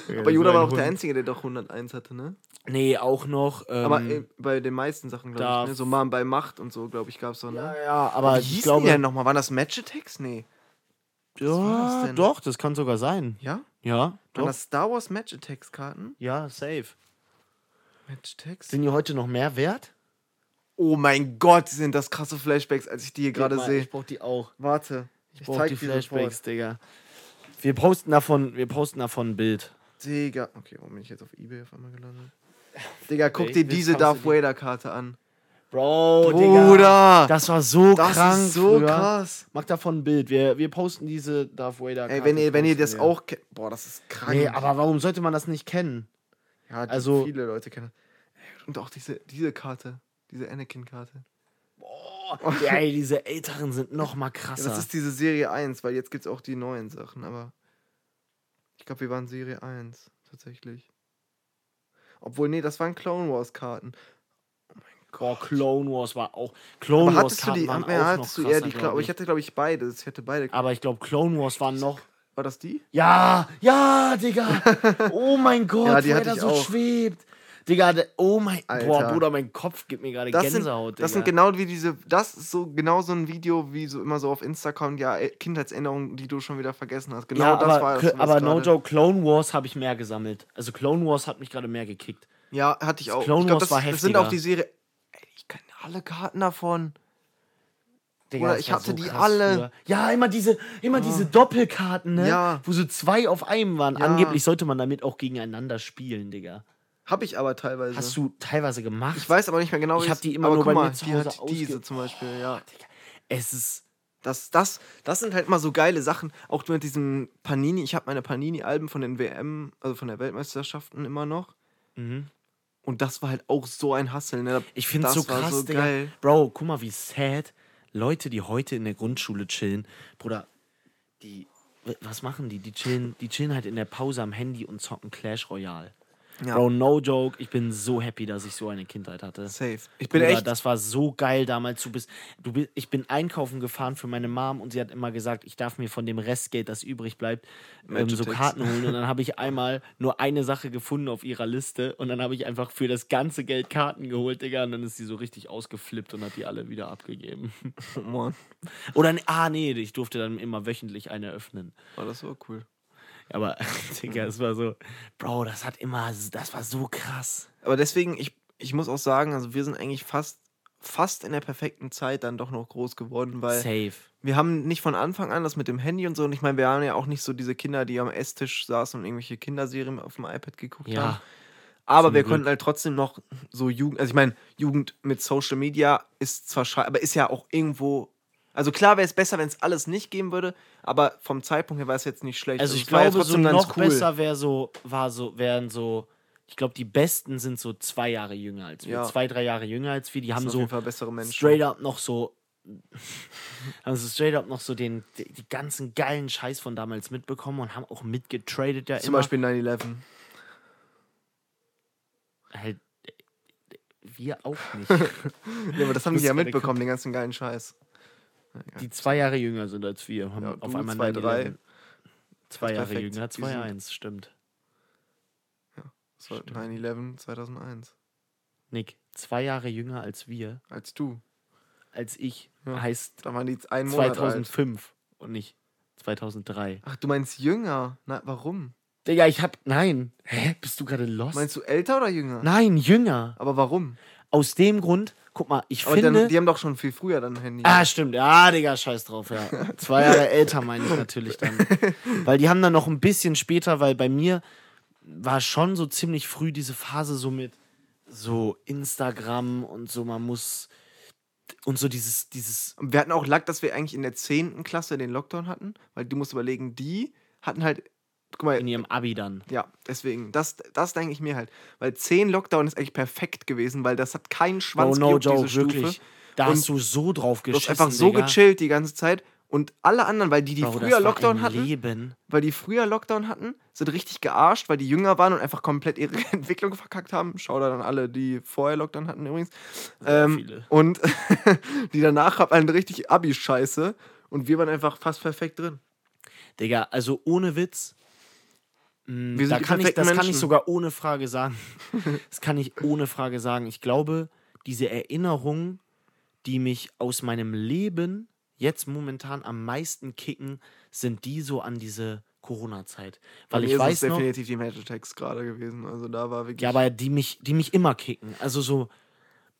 Aber 0.09 0.22
das 0.25 0.33
Yoda 0.33 0.55
war 0.55 0.64
auch 0.64 0.72
der. 0.72 0.85
Einzige, 0.85 1.14
der 1.14 1.22
doch 1.22 1.38
101 1.38 1.94
hatte, 1.94 2.14
ne? 2.14 2.35
Nee, 2.66 2.96
auch 2.98 3.27
noch. 3.27 3.64
Ähm, 3.68 3.85
Aber 3.85 4.03
äh, 4.03 4.25
bei 4.38 4.61
den 4.61 4.75
meisten 4.75 5.11
Sachen, 5.11 5.33
glaube 5.35 5.64
ich, 5.64 5.68
ne? 5.70 5.75
So 5.75 5.85
mal 5.85 6.05
bei 6.07 6.25
Macht 6.25 6.61
und 6.61 6.72
so, 6.72 6.88
glaube 6.88 7.11
ich, 7.11 7.18
gab 7.18 7.35
es 7.35 7.40
doch, 7.40 7.51
ne? 7.51 7.59
ja, 7.59 7.75
ja, 7.85 8.11
aber 8.14 8.37
Wie 8.37 8.40
ich 8.40 8.48
hießen 8.48 8.62
glaube. 8.62 8.83
die 8.83 8.92
denn 8.92 9.01
nochmal? 9.01 9.25
Waren 9.25 9.37
das 9.37 9.51
Match 9.51 9.79
Attacks? 9.79 10.18
Nee. 10.18 10.44
das 11.38 11.48
ja, 11.48 12.07
denn? 12.07 12.16
doch, 12.16 12.40
das 12.40 12.59
kann 12.59 12.75
sogar 12.75 12.98
sein. 12.98 13.37
Ja? 13.40 13.61
Ja, 13.83 13.98
Waren 13.98 14.18
doch. 14.35 14.46
das 14.46 14.62
Star 14.62 14.90
Wars 14.90 15.11
Match 15.11 15.35
Attacks 15.35 15.72
Karten? 15.72 16.14
Ja, 16.18 16.48
safe. 16.48 16.87
Match 18.09 18.37
Attacks? 18.38 18.68
Sind 18.68 18.83
die 18.83 18.90
heute 18.90 19.14
noch 19.14 19.27
mehr 19.27 19.57
wert? 19.57 19.92
Oh 20.77 20.96
mein 20.96 21.38
Gott, 21.38 21.68
sind 21.68 21.94
das 21.94 22.11
krasse 22.11 22.38
Flashbacks, 22.38 22.88
als 22.88 23.05
ich 23.05 23.12
die 23.12 23.22
hier 23.22 23.33
gerade 23.33 23.59
sehe. 23.59 23.81
Ich 23.81 23.90
brauch 23.90 24.05
die 24.05 24.20
auch. 24.20 24.53
Warte. 24.59 25.09
Ich 25.35 25.42
brauch 25.42 25.57
zeig 25.59 25.68
die 25.68 25.77
Flashbacks. 25.77 26.42
Digga. 26.42 26.79
Wir 27.62 27.75
posten 27.75 28.11
davon, 28.11 28.57
wir 28.57 28.66
posten 28.66 28.98
davon 28.98 29.31
ein 29.31 29.37
Bild. 29.37 29.75
Digga. 30.05 30.48
Okay, 30.55 30.77
warum 30.81 30.94
bin 30.94 31.03
ich 31.03 31.09
jetzt 31.09 31.22
auf 31.22 31.33
Ebay 31.38 31.62
auf 31.62 31.72
einmal 31.72 31.90
gelandet? 31.92 32.31
Digga, 33.11 33.31
guck 33.31 33.46
Ey, 33.48 33.53
dir 33.53 33.64
diese 33.64 33.94
Darth 33.94 34.18
die- 34.22 34.29
Vader 34.29 34.53
Karte 34.55 34.90
an. 34.92 35.16
Bro, 35.70 36.33
Bruder! 36.33 37.25
Das 37.29 37.48
war 37.48 37.62
so 37.62 37.94
Das 37.94 38.12
krank. 38.12 38.42
ist 38.42 38.53
so 38.55 38.79
früher. 38.79 38.87
krass. 38.88 39.46
Mach 39.55 39.64
davon 39.64 39.98
ein 39.98 40.05
Bild. 40.05 40.29
Wir, 40.29 40.59
wir 40.59 40.68
posten 40.70 41.07
diese 41.07 41.46
Darth 41.46 41.81
Vader. 41.81 42.11
Ey, 42.11 42.22
wenn 42.25 42.37
ihr, 42.37 42.53
wenn 42.53 42.66
ihr 42.66 42.77
das 42.77 42.94
wir. 42.94 43.01
auch 43.03 43.25
kennt. 43.25 43.40
Boah, 43.55 43.70
das 43.70 43.87
ist 43.87 44.09
krank. 44.11 44.37
Nee, 44.37 44.48
aber 44.48 44.77
warum 44.77 45.01
sollte 45.01 45.22
man 45.22 45.33
das 45.33 45.46
nicht 45.46 45.64
kennen? 45.64 46.09
ja, 46.68 46.85
die, 46.87 46.92
also- 46.92 47.25
viele 47.25 47.46
Leute 47.46 47.70
kennen. 47.70 47.90
Und 48.66 48.77
auch 48.79 48.90
diese, 48.90 49.20
diese 49.31 49.51
Karte. 49.53 49.98
Diese 50.31 50.51
Anakin-Karte. 50.51 51.25
Boah, 51.79 51.88
ey, 52.66 52.92
diese 52.92 53.27
älteren 53.27 53.73
sind 53.73 53.92
noch 53.92 54.14
mal 54.14 54.27
Ja, 54.27 54.31
krasser. 54.33 54.68
das 54.71 54.79
ist 54.79 54.92
diese 54.92 55.11
Serie 55.11 55.51
1, 55.51 55.83
weil 55.85 55.95
jetzt 55.95 56.11
gibt 56.11 56.27
es 56.27 56.31
auch 56.33 56.40
die 56.40 56.57
neuen 56.57 56.88
Sachen, 56.90 57.25
aber. 57.25 57.53
Ich 58.79 58.85
glaube, 58.87 59.01
wir 59.03 59.11
waren 59.11 59.29
Serie 59.29 59.62
1, 59.62 60.11
tatsächlich. 60.29 60.90
Obwohl, 62.21 62.49
nee, 62.49 62.61
das 62.61 62.79
waren 62.81 62.95
Clone 62.95 63.31
Wars-Karten. 63.33 63.92
Boah, 65.18 65.38
Clone 65.38 65.90
Wars 65.90 66.16
war 66.16 66.35
auch. 66.35 66.53
Clone 66.81 67.12
Aber 67.12 67.23
Wars 67.25 67.37
du 67.37 67.42
Karten 67.45 67.61
die? 67.61 67.68
waren 67.68 67.83
Ja, 67.83 68.01
auch 68.01 68.05
hattest 68.07 68.38
noch 68.38 68.45
du 68.45 68.51
krasser, 68.51 68.64
die, 68.66 68.71
glaub, 68.71 68.95
ich 68.99 69.05
ich. 69.05 69.09
hatte, 69.11 69.25
glaube 69.25 69.40
ich, 69.40 69.55
beide. 69.55 69.88
Ich 69.97 70.07
hatte 70.07 70.23
beide. 70.23 70.53
Aber 70.53 70.73
ich 70.73 70.81
glaube, 70.81 71.05
Clone 71.05 71.38
Wars 71.38 71.61
waren 71.61 71.79
noch. 71.79 72.01
War 72.35 72.42
das 72.45 72.59
die? 72.59 72.81
Ja, 72.92 73.47
ja, 73.61 74.16
Digga. 74.16 74.62
Oh 75.11 75.37
mein 75.37 75.66
Gott, 75.68 75.87
Ja, 75.88 76.01
die 76.01 76.14
hatte 76.14 76.31
ich 76.31 76.40
so 76.40 76.49
auch. 76.49 76.64
schwebt. 76.64 77.27
Digga, 77.68 77.94
oh 78.16 78.40
mein. 78.40 78.61
Boah, 78.66 78.98
Alter. 78.98 79.12
Bruder, 79.12 79.31
mein 79.31 79.53
Kopf 79.53 79.87
gibt 79.87 80.03
mir 80.03 80.12
gerade 80.12 80.31
Das, 80.31 80.42
sind, 80.42 80.55
Gänsehaut. 80.55 80.98
das 80.98 81.12
sind 81.12 81.25
genau 81.25 81.57
wie 81.57 81.66
diese. 81.66 81.96
Das 82.07 82.35
ist 82.35 82.51
so 82.51 82.66
genau 82.66 83.03
so 83.03 83.12
ein 83.12 83.29
Video, 83.29 83.72
wie 83.72 83.87
so 83.87 84.01
immer 84.01 84.18
so 84.18 84.31
auf 84.31 84.42
Insta 84.42 84.72
kommt, 84.72 84.98
ja, 85.01 85.16
Kindheitserinnerungen, 85.18 86.16
die 86.16 86.27
du 86.27 86.40
schon 86.40 86.59
wieder 86.59 86.72
vergessen 86.75 87.14
hast. 87.14 87.29
Genau 87.29 87.44
ja, 87.44 87.57
das 87.57 87.68
aber, 87.68 87.83
war 87.83 87.94
das. 88.01 88.12
Was 88.16 88.31
aber 88.31 88.40
no 88.40 88.61
joke, 88.61 88.88
Clone 88.88 89.25
Wars 89.25 89.55
habe 89.55 89.66
ich 89.66 89.77
mehr 89.77 89.94
gesammelt. 89.96 90.46
Also 90.55 90.72
Clone 90.72 91.07
Wars 91.07 91.27
hat 91.27 91.40
mich 91.40 91.51
gerade 91.51 91.68
mehr 91.68 91.87
gekickt. 91.87 92.27
Ja, 92.51 92.77
hatte 92.81 93.03
ich 93.03 93.12
auch. 93.12 93.25
Clone 93.25 93.42
ich 93.42 93.46
glaub, 93.46 93.61
Wars 93.61 93.68
das, 93.68 93.85
war 93.85 93.90
das 93.90 94.01
sind 94.01 94.16
auch 94.16 94.29
die 94.29 94.38
Serie. 94.38 94.68
Ey, 95.12 95.29
ich 95.37 95.46
kenne 95.48 95.64
alle 95.83 96.03
Karten 96.03 96.40
davon. 96.40 96.92
Digga, 98.33 98.44
Oder 98.44 98.59
ich 98.59 98.72
hatte 98.72 98.94
die 98.94 99.05
krass 99.05 99.20
alle. 99.20 99.55
früher. 99.55 99.70
Ja, 99.87 100.11
immer 100.11 100.29
diese, 100.29 100.57
immer 100.81 101.01
diese 101.01 101.27
Doppelkarten, 101.27 102.14
ne? 102.14 102.29
Ja. 102.29 102.61
Wo 102.64 102.72
so 102.72 102.85
zwei 102.85 103.29
auf 103.29 103.46
einem 103.46 103.79
waren. 103.79 103.96
Ja. 103.98 104.07
Angeblich 104.07 104.42
sollte 104.42 104.64
man 104.64 104.79
damit 104.79 105.03
auch 105.03 105.18
gegeneinander 105.18 105.79
spielen, 105.79 106.31
Digga. 106.31 106.64
Hab 107.05 107.23
ich 107.23 107.38
aber 107.38 107.57
teilweise. 107.57 107.97
Hast 107.97 108.17
du 108.17 108.33
teilweise 108.38 108.83
gemacht? 108.83 109.17
Ich 109.17 109.29
weiß 109.29 109.49
aber 109.49 109.59
nicht 109.59 109.73
mehr 109.73 109.81
genau, 109.81 109.99
Ich 110.01 110.07
wie 110.07 110.11
hab 110.11 110.17
es- 110.17 110.21
die 110.21 110.35
immer 110.35 110.47
aber 110.47 110.57
nur 110.57 110.65
guck 110.65 110.75
bei 110.75 110.81
mal, 110.81 110.88
mir 110.91 110.95
zu 110.95 111.05
die 111.05 111.15
Hause 111.15 111.25
hat 111.31 111.49
diese 111.49 111.81
zum 111.81 111.97
Beispiel, 111.97 112.38
ja. 112.41 112.61
Es 113.29 113.53
ist. 113.53 113.85
Das, 114.25 114.51
das, 114.51 114.79
das 115.03 115.19
sind 115.19 115.35
halt 115.35 115.49
immer 115.49 115.59
so 115.59 115.73
geile 115.73 116.01
Sachen. 116.01 116.33
Auch 116.47 116.67
mit 116.69 116.85
diesem 116.85 117.29
Panini. 117.43 117.83
Ich 117.83 117.97
habe 117.97 118.05
meine 118.07 118.23
Panini-Alben 118.23 118.88
von 118.88 119.01
den 119.01 119.19
WM, 119.19 119.73
also 119.81 119.97
von 119.97 120.07
der 120.07 120.21
Weltmeisterschaften 120.21 121.05
immer 121.05 121.27
noch. 121.27 121.57
Mhm. 121.97 122.29
Und 122.83 123.03
das 123.03 123.21
war 123.21 123.31
halt 123.31 123.43
auch 123.49 123.67
so 123.67 123.95
ein 123.95 124.15
Hustle. 124.15 124.45
Ne? 124.45 124.62
Ich 124.75 124.87
finde 124.87 125.09
es 125.09 125.15
Das 125.15 125.25
so 125.25 125.29
krass, 125.33 125.51
so 125.51 125.62
Digga. 125.65 125.81
geil. 125.81 126.12
Bro, 126.21 126.51
guck 126.51 126.69
mal, 126.69 126.81
wie 126.81 126.91
sad 126.91 127.53
Leute, 127.91 128.31
die 128.31 128.43
heute 128.43 128.77
in 128.77 128.85
der 128.85 128.95
Grundschule 128.95 129.49
chillen, 129.49 129.88
Bruder, 130.19 130.47
die. 131.23 131.49
Was 132.01 132.23
machen 132.23 132.49
die? 132.49 132.61
Die 132.61 132.71
chillen, 132.71 133.17
die 133.21 133.29
chillen 133.29 133.53
halt 133.53 133.67
in 133.67 133.75
der 133.75 133.87
Pause 133.87 134.23
am 134.23 134.31
Handy 134.31 134.65
und 134.65 134.81
zocken 134.81 135.11
Clash 135.11 135.51
Royale. 135.51 135.93
Ja. 136.44 136.57
Bro, 136.57 136.70
no 136.70 137.00
joke, 137.00 137.37
ich 137.40 137.50
bin 137.50 137.72
so 137.72 138.00
happy, 138.00 138.26
dass 138.26 138.44
ich 138.44 138.55
so 138.55 138.68
eine 138.68 138.85
Kindheit 138.85 139.22
hatte. 139.22 139.48
Safe. 139.48 139.78
Ich 139.98 140.09
bin 140.09 140.20
Bruder, 140.22 140.35
echt. 140.35 140.46
das 140.46 140.64
war 140.64 140.76
so 140.76 141.12
geil 141.12 141.46
damals. 141.46 141.83
Du 141.83 141.90
bist, 141.90 142.09
du 142.42 142.52
bist, 142.52 142.70
ich 142.74 142.88
bin 142.88 143.09
einkaufen 143.09 143.61
gefahren 143.61 143.96
für 143.96 144.07
meine 144.07 144.28
Mom 144.28 144.61
und 144.61 144.72
sie 144.72 144.81
hat 144.81 144.90
immer 144.90 145.12
gesagt, 145.12 145.44
ich 145.44 145.57
darf 145.57 145.78
mir 145.78 145.88
von 145.88 146.07
dem 146.07 146.18
Restgeld, 146.18 146.68
das 146.68 146.83
übrig 146.83 147.18
bleibt, 147.18 147.46
ähm, 147.88 148.09
so. 148.09 148.24
Karten 148.24 148.62
holen. 148.62 148.87
Und 148.87 148.92
dann 148.92 149.07
habe 149.07 149.22
ich 149.22 149.38
einmal 149.38 149.83
nur 149.98 150.20
eine 150.20 150.44
Sache 150.44 150.70
gefunden 150.70 151.09
auf 151.09 151.24
ihrer 151.24 151.46
Liste 151.46 151.94
und 151.96 152.09
dann 152.09 152.20
habe 152.20 152.35
ich 152.35 152.46
einfach 152.46 152.70
für 152.70 152.88
das 152.88 153.09
ganze 153.09 153.44
Geld 153.44 153.70
Karten 153.70 154.09
geholt, 154.09 154.42
Digga. 154.42 154.64
Und 154.64 154.72
dann 154.72 154.83
ist 154.83 154.96
sie 154.96 155.05
so 155.05 155.14
richtig 155.14 155.48
ausgeflippt 155.48 156.14
und 156.14 156.22
hat 156.22 156.37
die 156.37 156.46
alle 156.46 156.68
wieder 156.68 156.88
abgegeben. 156.88 157.52
Oh, 157.96 158.00
Mann. 158.00 158.35
Oder, 158.94 159.14
ah 159.26 159.48
nee, 159.50 159.72
ich 159.72 159.92
durfte 159.92 160.18
dann 160.18 160.38
immer 160.38 160.66
wöchentlich 160.66 161.11
eine 161.11 161.31
öffnen. 161.31 161.72
Oh, 161.96 162.02
das 162.02 162.22
war 162.22 162.37
cool. 162.48 162.64
Aber, 163.33 163.57
Digga, 164.03 164.25
es 164.25 164.38
war 164.38 164.55
so, 164.55 164.75
Bro, 165.18 165.45
das 165.45 165.64
hat 165.64 165.77
immer, 165.79 166.12
das 166.31 166.55
war 166.55 166.62
so 166.62 166.88
krass. 166.88 167.49
Aber 167.62 167.77
deswegen, 167.77 168.16
ich, 168.16 168.35
ich 168.59 168.75
muss 168.75 168.88
auch 168.88 168.99
sagen, 168.99 169.35
also 169.35 169.55
wir 169.55 169.64
sind 169.64 169.79
eigentlich 169.79 170.05
fast, 170.05 170.38
fast 170.81 171.25
in 171.25 171.33
der 171.33 171.40
perfekten 171.40 171.90
Zeit 171.90 172.25
dann 172.25 172.38
doch 172.38 172.51
noch 172.51 172.68
groß 172.68 172.97
geworden, 172.97 173.40
weil 173.40 173.59
Safe. 173.59 173.92
wir 174.23 174.37
haben 174.37 174.62
nicht 174.62 174.83
von 174.83 174.95
Anfang 174.95 175.33
an 175.33 175.45
das 175.45 175.57
mit 175.57 175.68
dem 175.68 175.79
Handy 175.79 176.07
und 176.07 176.16
so. 176.16 176.25
Und 176.25 176.33
ich 176.33 176.42
meine, 176.42 176.59
wir 176.59 176.66
waren 176.66 176.83
ja 176.83 176.95
auch 176.95 177.07
nicht 177.07 177.23
so 177.23 177.33
diese 177.33 177.55
Kinder, 177.55 177.85
die 177.85 178.01
am 178.01 178.11
Esstisch 178.11 178.66
saßen 178.66 178.99
und 178.99 179.07
irgendwelche 179.07 179.37
Kinderserien 179.37 180.01
auf 180.01 180.16
dem 180.16 180.25
iPad 180.25 180.57
geguckt 180.57 180.88
haben. 180.88 180.95
Ja. 180.95 181.23
Aber 181.87 182.09
zum 182.09 182.14
wir 182.14 182.23
Glück. 182.23 182.33
konnten 182.33 182.47
halt 182.49 182.61
trotzdem 182.61 182.95
noch 182.95 183.18
so 183.51 183.68
Jugend, 183.68 184.01
also 184.01 184.11
ich 184.11 184.14
meine, 184.14 184.35
Jugend 184.57 184.95
mit 185.03 185.21
Social 185.23 185.57
Media 185.57 186.05
ist 186.18 186.49
zwar 186.49 186.64
scheiße, 186.64 186.87
aber 186.87 187.03
ist 187.03 187.14
ja 187.14 187.31
auch 187.31 187.47
irgendwo. 187.51 188.09
Also 188.55 188.71
klar 188.71 188.97
wäre 188.97 189.07
es 189.07 189.15
besser, 189.15 189.38
wenn 189.38 189.49
es 189.49 189.62
alles 189.62 189.87
nicht 189.87 190.11
geben 190.11 190.31
würde, 190.31 190.55
aber 190.83 191.17
vom 191.21 191.43
Zeitpunkt 191.43 191.81
her 191.81 191.87
war 191.87 191.95
es 191.95 192.05
jetzt 192.05 192.23
nicht 192.23 192.38
schlecht. 192.38 192.61
Also 192.61 192.75
ich 192.75 192.91
war 192.93 193.05
ja 193.05 193.11
glaube, 193.11 193.25
so 193.25 193.38
noch 193.38 193.75
besser 193.75 194.19
wäre 194.19 194.37
so, 194.37 194.71
war 194.85 195.11
so, 195.11 195.38
wären 195.38 195.71
so, 195.71 196.07
ich 196.47 196.57
glaube, 196.57 196.75
die 196.75 196.85
Besten 196.85 197.38
sind 197.38 197.59
so 197.59 197.73
zwei 197.73 198.11
Jahre 198.11 198.35
jünger 198.35 198.67
als 198.67 198.85
wir. 198.85 198.93
Ja. 198.93 199.05
Zwei, 199.05 199.27
drei 199.27 199.43
Jahre 199.43 199.65
jünger 199.65 199.93
als 199.93 200.12
wir. 200.15 200.21
Die 200.21 200.29
Das 200.29 200.37
haben 200.37 200.51
so 200.51 200.69
straight 201.31 201.62
up 201.62 201.81
noch 201.81 201.97
so, 201.97 202.37
haben 203.85 203.97
so 203.97 204.07
straight 204.07 204.35
up 204.35 204.47
noch 204.47 204.61
so 204.61 204.75
den, 204.75 205.03
die, 205.17 205.33
die 205.33 205.49
ganzen 205.49 205.95
geilen 205.95 206.29
Scheiß 206.29 206.61
von 206.61 206.77
damals 206.77 207.11
mitbekommen 207.11 207.61
und 207.61 207.75
haben 207.75 207.87
auch 207.87 208.03
mitgetradet 208.03 208.91
ja 208.91 208.99
Zum 208.99 209.09
immer. 209.09 209.19
Beispiel 209.19 209.43
9-11. 209.43 209.95
Halt, 212.53 212.77
äh, 213.07 213.12
wir 214.03 214.45
auch 214.45 214.57
nicht. 214.75 214.91
Ja, 215.79 215.87
aber 215.87 215.95
das 215.95 216.05
haben 216.05 216.15
Das 216.15 216.23
die 216.23 216.29
ja 216.29 216.35
mitbekommen, 216.35 216.79
den 216.79 216.88
ganzen 216.88 217.15
geilen 217.15 217.33
Scheiß. 217.33 217.75
Die 218.81 218.91
zwei 218.91 219.17
Jahre 219.17 219.37
jünger 219.37 219.69
sind 219.69 219.85
als 219.85 220.07
wir. 220.09 220.33
Haben 220.35 220.45
Ja, 220.45 220.55
auf 220.61 220.75
einmal 220.75 220.97
zwei, 220.97 221.11
9/11. 221.11 221.21
drei. 221.21 221.55
Zwei 222.49 222.73
Jahre 222.75 222.87
perfekt. 222.87 223.01
jünger, 223.15 223.15
Wir 223.27 223.31
sind- 223.33 223.33
2-1, 223.33 223.93
stimmt. 223.93 224.35
Das 226.19 226.31
war 226.31 226.38
9-11 226.45 227.17
2001. 227.17 227.97
Nick, 228.71 228.97
zwei 229.12 229.43
Jahre 229.43 229.69
jünger 229.69 230.03
als 230.03 230.29
wir, 230.29 230.61
Als 230.69 230.95
du. 230.95 231.21
als 231.91 232.17
ich, 232.17 232.51
Ja. 232.65 232.81
heißt 232.81 233.27
Da 233.27 233.35
waren 233.35 233.47
die 233.47 233.59
alt. 233.71 233.91
2005 233.91 234.95
und 235.19 235.33
nicht 235.33 235.57
2003. 235.97 236.81
Ach, 236.85 236.97
du 236.97 237.09
meinst 237.09 237.38
jünger? 237.41 237.99
Na, 238.07 238.23
warum? 238.25 238.75
Digga, 239.09 239.27
ich 239.27 239.41
hab. 239.43 239.59
Nein. 239.65 240.12
Hä? 240.25 240.55
Bist 240.61 240.79
du 240.79 240.85
gerade 240.85 241.07
lost? 241.07 241.35
Meinst 241.35 241.57
du 241.57 241.61
älter 241.62 241.97
oder 241.97 242.09
jünger? 242.09 242.41
Nein, 242.45 242.77
jünger. 242.77 243.35
Aber 243.38 243.57
warum? 243.57 243.97
Aus 244.33 244.55
dem 244.57 244.81
Grund, 244.81 245.14
guck 245.35 245.49
mal, 245.49 245.62
ich 245.68 245.87
Aber 245.87 245.95
finde. 245.95 246.12
dann, 246.12 246.29
die 246.29 246.37
haben 246.37 246.47
doch 246.47 246.59
schon 246.59 246.77
viel 246.77 246.90
früher 246.90 247.21
dann 247.21 247.40
Handy. 247.40 247.62
ah, 247.64 247.85
stimmt. 247.85 248.14
Ja, 248.14 248.51
Digga, 248.51 248.77
scheiß 248.77 249.05
drauf, 249.05 249.31
ja. 249.31 249.49
Zwei 249.77 250.03
Jahre 250.03 250.29
älter 250.31 250.61
meine 250.62 250.85
ich 250.85 250.90
natürlich 250.97 251.37
dann. 251.37 251.57
Weil 252.25 252.38
die 252.38 252.49
haben 252.49 252.61
dann 252.62 252.73
noch 252.73 252.87
ein 252.88 252.99
bisschen 252.99 253.37
später, 253.37 253.79
weil 253.79 253.95
bei 253.95 254.09
mir 254.09 254.42
war 255.03 255.40
schon 255.40 255.77
so 255.77 255.87
ziemlich 255.87 256.27
früh 256.27 256.51
diese 256.51 256.75
Phase 256.75 257.16
so 257.16 257.31
mit 257.31 257.53
so 258.07 258.57
Instagram 258.64 259.64
und 259.64 259.90
so, 259.90 260.05
man 260.05 260.23
muss. 260.23 260.68
Und 261.64 261.79
so 261.79 261.88
dieses, 261.88 262.29
dieses. 262.31 262.75
Wir 262.81 263.01
hatten 263.01 263.12
auch 263.12 263.27
Lack, 263.27 263.47
dass 263.47 263.62
wir 263.62 263.75
eigentlich 263.75 263.95
in 263.95 264.03
der 264.03 264.14
10. 264.14 264.64
Klasse 264.64 264.97
den 264.99 265.11
Lockdown 265.11 265.47
hatten, 265.47 265.75
weil 265.95 266.05
du 266.05 266.16
musst 266.16 266.33
überlegen, 266.33 266.75
die 266.75 267.12
hatten 267.42 267.62
halt. 267.62 267.83
Guck 268.38 268.45
mal, 268.45 268.59
In 268.59 268.66
ihrem 268.68 268.85
Abi 268.87 269.14
dann. 269.14 269.42
ja, 269.51 269.66
deswegen, 269.87 270.33
das, 270.33 270.57
das 270.73 270.92
denke 270.92 271.12
ich 271.12 271.21
mir 271.21 271.37
halt. 271.37 271.51
Weil 271.79 271.95
10 271.95 272.29
Lockdown 272.31 272.66
ist 272.66 272.77
eigentlich 272.77 272.92
perfekt 272.95 273.47
gewesen, 273.47 273.85
weil 273.85 273.97
das 273.97 274.14
hat 274.14 274.31
keinen 274.31 274.61
Schwanz 274.61 274.99
no 274.99 275.09
gejuckt, 275.18 275.25
joke, 275.25 275.37
diese 275.42 275.49
Stufe. 275.49 275.75
wirklich. 275.75 276.01
Da 276.37 276.47
Und 276.47 276.53
hast 276.53 276.68
du 276.68 276.79
so 276.79 277.12
drauf 277.12 277.42
Du 277.42 277.53
hast 277.53 277.61
geschissen. 277.66 277.71
einfach 277.71 277.90
so 277.90 278.07
Digga. 278.11 278.21
gechillt 278.23 278.61
die 278.61 278.68
ganze 278.68 278.95
Zeit. 278.95 279.23
Und 279.49 279.75
alle 279.83 280.07
anderen, 280.07 280.31
weil 280.31 280.40
die, 280.40 280.55
die 280.55 280.62
Bro, 280.62 280.73
früher 280.73 280.99
Lockdown 280.99 281.42
hatten, 281.42 281.62
Leben. 281.62 282.14
weil 282.29 282.40
die 282.40 282.53
früher 282.53 282.87
Lockdown 282.87 283.29
hatten, 283.29 283.55
sind 283.75 283.92
richtig 283.92 284.23
gearscht, 284.23 284.71
weil 284.71 284.79
die 284.79 284.88
jünger 284.88 285.18
waren 285.18 285.35
und 285.35 285.40
einfach 285.40 285.61
komplett 285.61 285.99
ihre 285.99 286.14
Entwicklung 286.33 286.75
verkackt 286.75 287.12
haben. 287.12 287.35
Schau 287.37 287.61
da 287.61 287.68
dann 287.68 287.83
alle, 287.83 288.09
die 288.09 288.40
vorher 288.42 288.79
Lockdown 288.79 289.09
hatten 289.09 289.27
übrigens. 289.27 289.51
Ähm, 290.07 290.37
viele. 290.38 290.64
und 290.71 291.01
die 291.92 292.01
danach 292.01 292.38
haben 292.38 292.51
eine 292.53 292.73
richtig 292.73 293.11
Abi-Scheiße. 293.11 293.95
Und 294.31 294.49
wir 294.49 294.57
waren 294.57 294.71
einfach 294.71 294.97
fast 294.97 295.21
perfekt 295.21 295.59
drin. 295.59 295.79
Digga, 296.59 296.88
also 296.90 297.21
ohne 297.27 297.55
Witz. 297.55 297.95
Mh, 299.07 299.38
Wir 299.38 299.49
da 299.49 299.61
kann 299.61 299.81
ich, 299.81 299.95
das 299.95 300.07
kann 300.09 300.17
ich 300.19 300.23
Menschen. 300.25 300.35
sogar 300.41 300.69
ohne 300.69 300.91
Frage 300.91 301.29
sagen. 301.29 301.57
das 302.31 302.41
kann 302.41 302.57
ich 302.59 302.81
ohne 302.83 303.07
Frage 303.07 303.41
sagen. 303.41 303.67
Ich 303.67 303.81
glaube, 303.81 304.29
diese 304.67 304.88
Erinnerungen, 304.88 305.81
die 306.47 306.59
mich 306.59 306.91
aus 306.99 307.23
meinem 307.23 307.55
Leben 307.55 308.29
jetzt 308.57 308.87
momentan 308.87 309.43
am 309.43 309.65
meisten 309.65 310.15
kicken, 310.15 310.61
sind 310.91 311.25
die 311.25 311.41
so 311.41 311.61
an 311.61 311.79
diese 311.79 312.23
Corona-Zeit. 312.43 313.21
Weil 313.51 313.65
ich 313.65 313.73
ist 313.73 313.79
weiß 313.79 314.03
noch, 314.03 314.17
definitiv 314.17 314.47
die 314.47 314.57
Magic 314.57 314.85
Text 314.85 315.17
gerade 315.17 315.45
gewesen. 315.45 315.87
Also 315.87 316.09
da 316.09 316.31
war 316.31 316.47
wirklich. 316.47 316.61
ja, 316.61 316.69
aber 316.69 316.91
die 316.91 317.11
mich, 317.11 317.38
die 317.41 317.55
mich 317.55 317.73
immer 317.73 317.95
kicken. 317.95 318.35
Also 318.41 318.61
so, 318.61 318.88